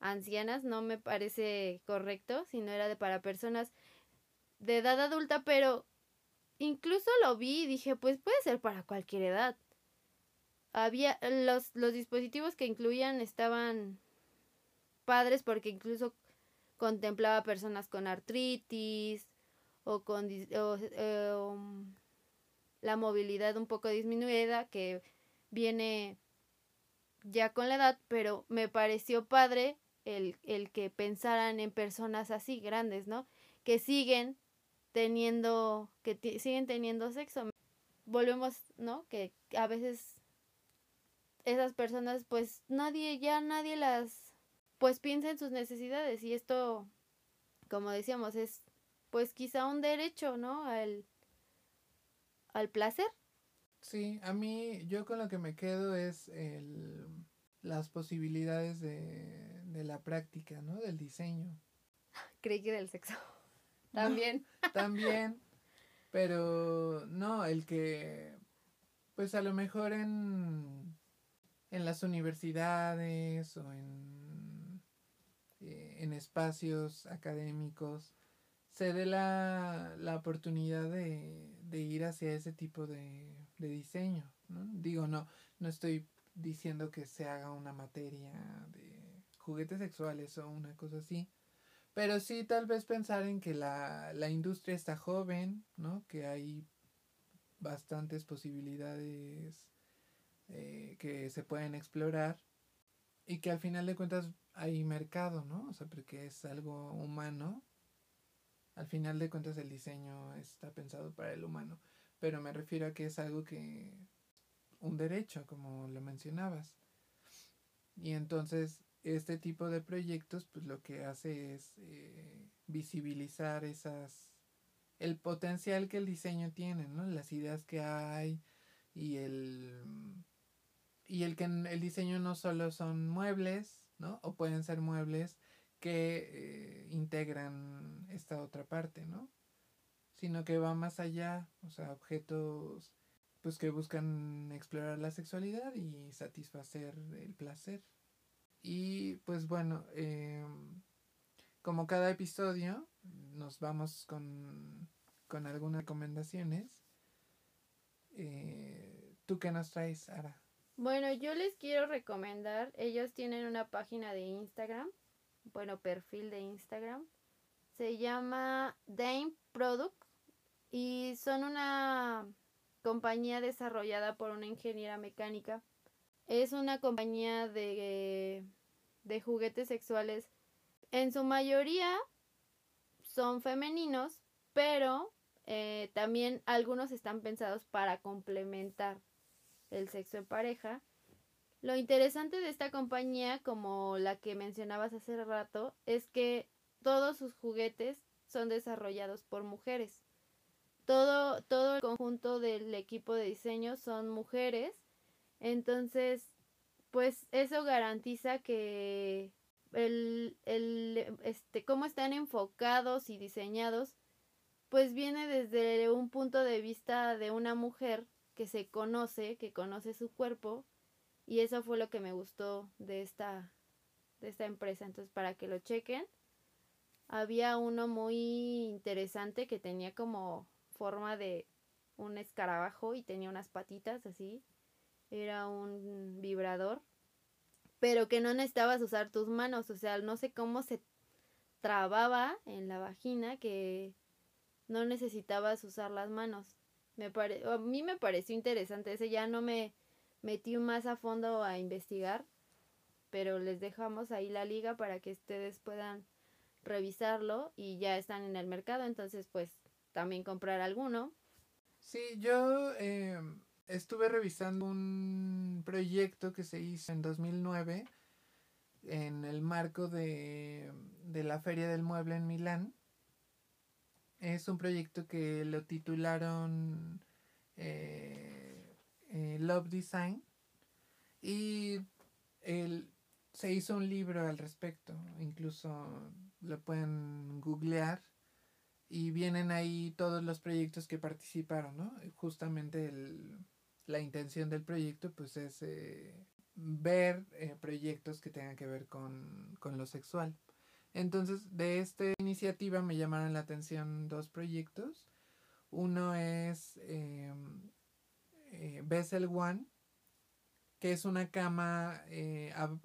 [0.00, 3.72] ancianas no me parece correcto, sino era de para personas
[4.58, 5.86] de edad adulta, pero
[6.58, 9.56] incluso lo vi y dije, pues puede ser para cualquier edad.
[10.72, 14.00] Había los, los dispositivos que incluían estaban
[15.04, 16.14] padres porque incluso
[16.76, 19.28] contemplaba personas con artritis
[19.84, 21.94] o con eh, um,
[22.80, 25.02] la movilidad un poco disminuida que
[25.50, 26.18] viene
[27.24, 32.60] ya con la edad, pero me pareció padre el, el que pensaran en personas así
[32.60, 33.26] grandes, ¿no?
[33.64, 34.36] Que siguen
[34.92, 37.50] teniendo, que siguen teniendo sexo.
[38.04, 39.06] Volvemos, ¿no?
[39.08, 40.16] Que a veces
[41.44, 44.34] esas personas, pues nadie, ya nadie las,
[44.78, 46.88] pues piensa en sus necesidades y esto,
[47.68, 48.62] como decíamos, es
[49.12, 50.64] pues quizá un derecho, ¿no?
[50.64, 51.04] Al,
[52.54, 53.06] al placer.
[53.82, 57.06] Sí, a mí, yo con lo que me quedo es el,
[57.60, 60.76] las posibilidades de, de la práctica, ¿no?
[60.76, 61.60] Del diseño.
[62.40, 63.12] Creí que del sexo.
[63.92, 64.46] También.
[64.72, 65.38] también.
[66.10, 68.38] Pero no, el que,
[69.14, 70.96] pues a lo mejor en,
[71.70, 74.82] en las universidades o en,
[75.60, 78.14] eh, en espacios académicos
[78.72, 84.30] se dé la, la oportunidad de, de, ir hacia ese tipo de, de diseño.
[84.48, 84.66] ¿no?
[84.72, 88.32] Digo, no, no estoy diciendo que se haga una materia
[88.72, 91.28] de juguetes sexuales o una cosa así.
[91.94, 96.06] Pero sí tal vez pensar en que la, la industria está joven, ¿no?
[96.08, 96.66] Que hay
[97.58, 99.68] bastantes posibilidades
[100.48, 102.38] eh, que se pueden explorar
[103.26, 105.68] y que al final de cuentas hay mercado, ¿no?
[105.68, 107.62] O sea, porque es algo humano.
[108.74, 111.80] Al final de cuentas el diseño está pensado para el humano,
[112.18, 113.92] pero me refiero a que es algo que
[114.80, 116.74] un derecho, como lo mencionabas.
[117.96, 124.30] Y entonces este tipo de proyectos pues lo que hace es eh, visibilizar esas
[124.98, 128.40] el potencial que el diseño tiene no las ideas que hay
[128.94, 130.24] y el
[131.06, 135.36] y el que el diseño no solo son muebles no o pueden ser muebles
[135.82, 139.28] que eh, integran esta otra parte no
[140.14, 142.94] sino que va más allá o sea objetos
[143.42, 147.84] pues que buscan explorar la sexualidad y satisfacer el placer
[148.62, 150.82] y pues bueno, em,
[151.62, 154.88] como cada episodio, nos vamos con,
[155.26, 156.70] con algunas recomendaciones.
[158.12, 160.40] Eh, ¿Tú qué nos traes, Ara?
[160.76, 164.88] Bueno, yo les quiero recomendar, ellos tienen una página de Instagram,
[165.44, 167.06] bueno, perfil de Instagram,
[167.76, 169.94] se llama Dame Product
[170.70, 172.26] y son una
[172.82, 175.62] compañía desarrollada por una ingeniera mecánica
[176.26, 178.44] es una compañía de,
[179.04, 180.30] de juguetes sexuales.
[180.90, 181.94] En su mayoría
[183.02, 184.20] son femeninos,
[184.52, 185.12] pero
[185.46, 189.00] eh, también algunos están pensados para complementar
[189.70, 190.80] el sexo en pareja.
[191.62, 196.48] Lo interesante de esta compañía, como la que mencionabas hace rato, es que
[196.82, 197.96] todos sus juguetes
[198.26, 200.02] son desarrollados por mujeres.
[200.86, 204.74] Todo, todo el conjunto del equipo de diseño son mujeres.
[205.38, 206.34] Entonces,
[206.90, 209.30] pues eso garantiza que
[209.72, 213.94] el, el, este, cómo están enfocados y diseñados,
[214.68, 218.04] pues viene desde un punto de vista de una mujer
[218.34, 220.64] que se conoce, que conoce su cuerpo,
[221.26, 223.52] y eso fue lo que me gustó de esta,
[224.20, 224.84] de esta empresa.
[224.84, 226.06] Entonces, para que lo chequen,
[227.08, 231.46] había uno muy interesante que tenía como forma de
[231.96, 234.42] un escarabajo y tenía unas patitas así.
[235.10, 236.82] Era un vibrador
[237.82, 240.80] pero que no necesitabas usar tus manos, o sea, no sé cómo se
[241.60, 243.92] trababa en la vagina que
[244.68, 246.56] no necesitabas usar las manos.
[246.94, 247.42] Me pare...
[247.44, 249.74] a mí me pareció interesante, ese ya no me
[250.22, 252.24] metí más a fondo a investigar,
[253.10, 256.06] pero les dejamos ahí la liga para que ustedes puedan
[256.64, 259.50] revisarlo y ya están en el mercado, entonces pues
[259.92, 261.12] también comprar alguno.
[261.78, 263.20] Sí, yo eh,
[263.66, 267.84] estuve revisando un proyecto que se hizo en 2009
[268.84, 270.72] en el marco de,
[271.12, 272.74] la Feria del Mueble en Milán.
[274.20, 277.00] Es un proyecto que lo titularon
[279.46, 280.22] Love Design
[281.20, 281.78] y
[283.32, 288.02] se hizo un libro al respecto, incluso lo pueden googlear
[288.88, 291.94] y vienen ahí todos los proyectos que participaron, ¿no?
[292.16, 293.38] Justamente el,
[293.86, 296.14] la intención del proyecto pues es eh,
[296.54, 300.34] ver eh, proyectos que tengan que ver con, lo sexual.
[300.94, 305.06] Entonces, de esta iniciativa me llamaron la atención dos proyectos.
[305.70, 307.32] Uno es eh,
[308.52, 309.66] eh Bessel One,
[310.78, 312.02] que es una cama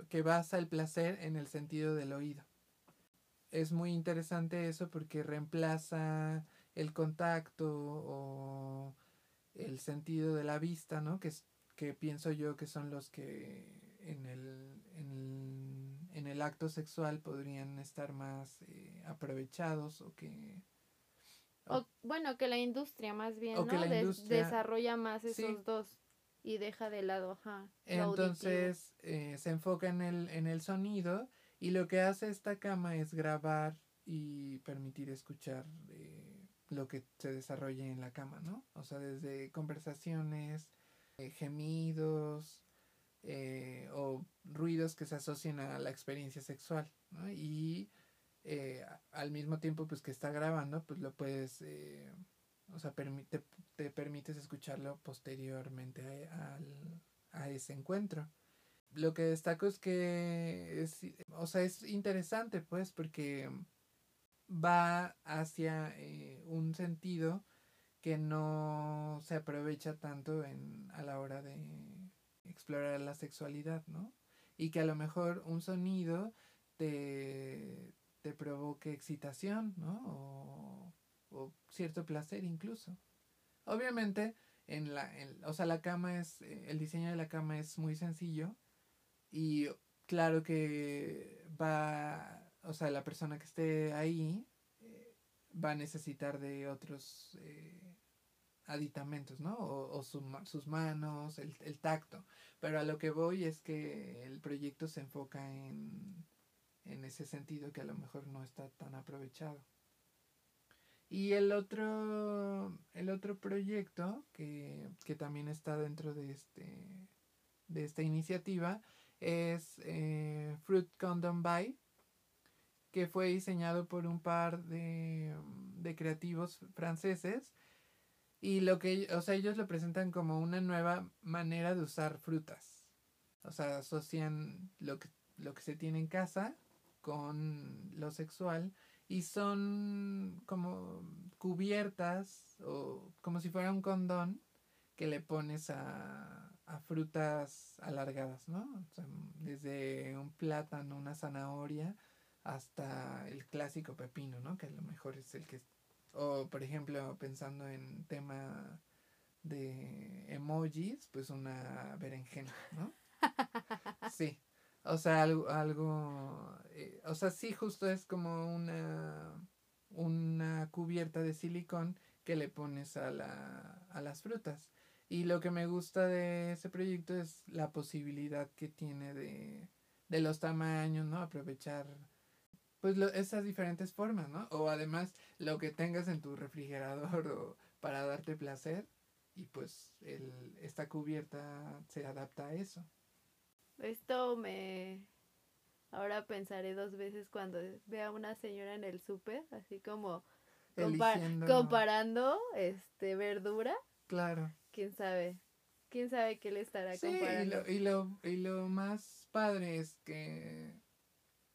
[0.09, 2.43] que basa el placer en el sentido del oído.
[3.51, 6.45] Es muy interesante eso porque reemplaza
[6.75, 8.95] el contacto o
[9.55, 11.19] el sentido de la vista, ¿no?
[11.19, 11.31] Que,
[11.75, 13.65] que pienso yo que son los que
[14.01, 20.61] en el, en el, acto sexual podrían estar más eh, aprovechados o que...
[21.69, 23.65] O, bueno, que la industria más bien, ¿no?
[23.65, 25.99] desarrolla más esos dos
[26.43, 27.69] y deja de lado, ajá.
[27.85, 32.95] Entonces eh, se enfoca en el, en el sonido y lo que hace esta cama
[32.95, 38.65] es grabar y permitir escuchar eh, lo que se desarrolle en la cama, ¿no?
[38.73, 40.69] O sea, desde conversaciones,
[41.17, 42.61] eh, gemidos
[43.23, 47.29] eh, o ruidos que se asocian a la experiencia sexual, ¿no?
[47.31, 47.89] Y
[48.47, 51.63] eh, al mismo tiempo, pues que está grabando, pues lo puedes,
[52.73, 53.43] o sea, te,
[53.75, 56.59] te, permites escucharlo posteriormente a,
[57.31, 58.29] a ese encuentro
[58.91, 63.49] lo que destaco es que es, o sea, es interesante, pues, porque
[64.49, 67.45] va hacia eh, un sentido
[68.01, 71.57] que no se aprovecha tanto en, a la hora de
[72.45, 74.13] explorar la sexualidad, ¿no?
[74.55, 76.33] Y que a lo mejor un sonido
[76.77, 77.93] te,
[78.27, 80.93] te provoque excitación, ¿no?
[81.31, 82.97] O, cierto placer incluso.
[83.63, 85.09] Obviamente, en la,
[85.45, 88.55] o sea, la cama es, eh, el diseño de la cama es muy sencillo
[89.31, 89.67] y
[90.07, 94.45] claro que va o sea, la persona que esté ahí
[94.81, 95.15] eh,
[95.53, 97.95] va a necesitar de otros eh,
[98.65, 99.55] aditamentos, ¿no?
[99.57, 102.25] O, sus manos, el, el, tacto.
[102.59, 106.25] Pero a lo que voy es que el proyecto se enfoca en,
[106.89, 109.63] en ese sentido que a lo mejor no está tan aprovechado.
[111.09, 117.07] Y el otro, el otro proyecto que, que también está dentro de, este,
[117.67, 118.81] de esta iniciativa
[119.19, 121.79] es eh, Fruit Condom Buy,
[122.91, 125.33] que fue diseñado por un par de,
[125.77, 127.53] de creativos franceses.
[128.41, 132.85] Y lo que, o sea, ellos lo presentan como una nueva manera de usar frutas.
[133.43, 136.57] O sea, asocian lo que, lo que se tiene en casa
[137.07, 138.73] con lo sexual
[139.07, 141.01] y son como
[141.37, 144.41] cubiertas o como si fuera un condón
[144.97, 148.59] que le pones a, a frutas alargadas, ¿no?
[148.85, 149.05] O sea,
[149.39, 151.95] desde un plátano, una zanahoria,
[152.43, 154.57] hasta el clásico pepino, ¿no?
[154.57, 155.61] Que a lo mejor es el que...
[156.11, 158.81] O por ejemplo, pensando en tema
[159.43, 162.93] de emojis, pues una berenjena, ¿no?
[164.11, 164.37] Sí.
[164.89, 169.33] O sea, algo, algo eh, o sea, sí, justo es como una,
[169.89, 174.71] una cubierta de silicón que le pones a, la, a las frutas.
[175.09, 179.67] Y lo que me gusta de ese proyecto es la posibilidad que tiene de,
[180.09, 181.17] de los tamaños, ¿no?
[181.19, 181.87] Aprovechar
[182.79, 184.47] pues esas diferentes formas, ¿no?
[184.51, 188.87] O además lo que tengas en tu refrigerador o para darte placer
[189.35, 192.85] y pues el, esta cubierta se adapta a eso.
[193.79, 195.05] Esto me...
[195.91, 200.25] Ahora pensaré dos veces cuando vea a una señora en el súper, así como
[201.47, 203.73] comparando este verdura.
[204.07, 204.53] Claro.
[204.71, 205.39] ¿Quién sabe?
[205.89, 207.65] ¿Quién sabe qué le estará comparando?
[207.67, 210.75] Y lo, y, lo, más padre es que,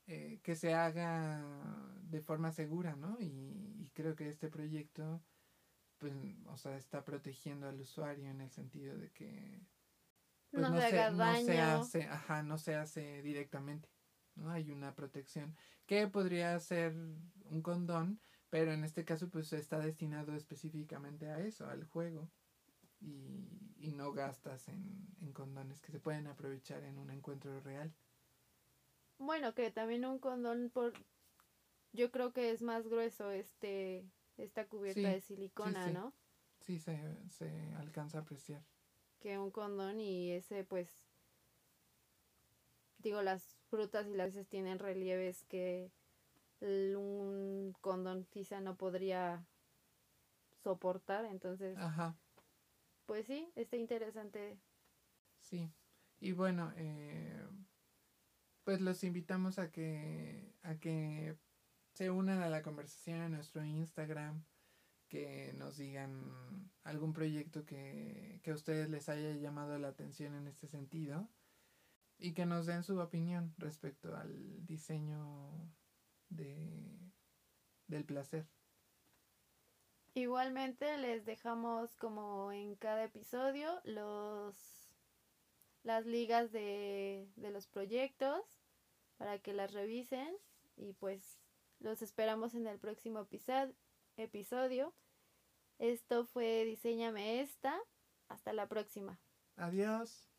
[0.06, 1.44] eh, que se haga
[2.04, 3.18] de forma segura, ¿no?
[3.20, 5.22] Y, y creo que este proyecto
[6.02, 6.14] pues,
[6.46, 9.64] o sea, está protegiendo al usuario en el sentido de que
[10.52, 13.88] pues, no, se, no se hace, ajá, no se hace directamente,
[14.34, 14.50] ¿no?
[14.50, 20.34] Hay una protección que podría ser un condón, pero en este caso pues está destinado
[20.34, 22.30] específicamente a eso, al juego.
[23.00, 27.92] Y, y no gastas en, en condones que se pueden aprovechar en un encuentro real.
[29.18, 30.92] Bueno, que también un condón por
[31.92, 34.04] yo creo que es más grueso este
[34.36, 36.12] esta cubierta de silicona, ¿no?
[36.60, 36.98] Sí, se,
[37.30, 38.62] se alcanza a apreciar.
[39.22, 40.98] Que un condón y ese pues,
[42.98, 45.92] digo, las frutas y las veces tienen relieves que
[46.60, 49.46] un condón quizá no podría
[50.62, 51.78] soportar, entonces...
[51.78, 52.16] Ajá.
[53.06, 54.58] Pues sí, está interesante.
[55.38, 55.72] Sí,
[56.18, 57.46] y bueno, eh,
[58.64, 61.36] pues los invitamos a que, a que
[61.92, 64.44] se unan a la conversación en nuestro Instagram,
[65.12, 70.66] que nos digan algún proyecto que, a ustedes les haya llamado la atención en este
[70.66, 71.28] sentido
[72.16, 75.70] y que nos den su opinión respecto al diseño
[76.30, 77.12] de,
[77.88, 78.48] del placer.
[80.14, 84.88] Igualmente les dejamos como en cada episodio los
[85.82, 88.40] las ligas de, de los proyectos
[89.18, 90.34] para que las revisen
[90.76, 91.38] y pues
[91.80, 93.28] los esperamos en el próximo
[94.16, 94.94] episodio.
[95.78, 97.78] Esto fue Diseñame esta.
[98.28, 99.20] Hasta la próxima.
[99.56, 100.31] Adiós.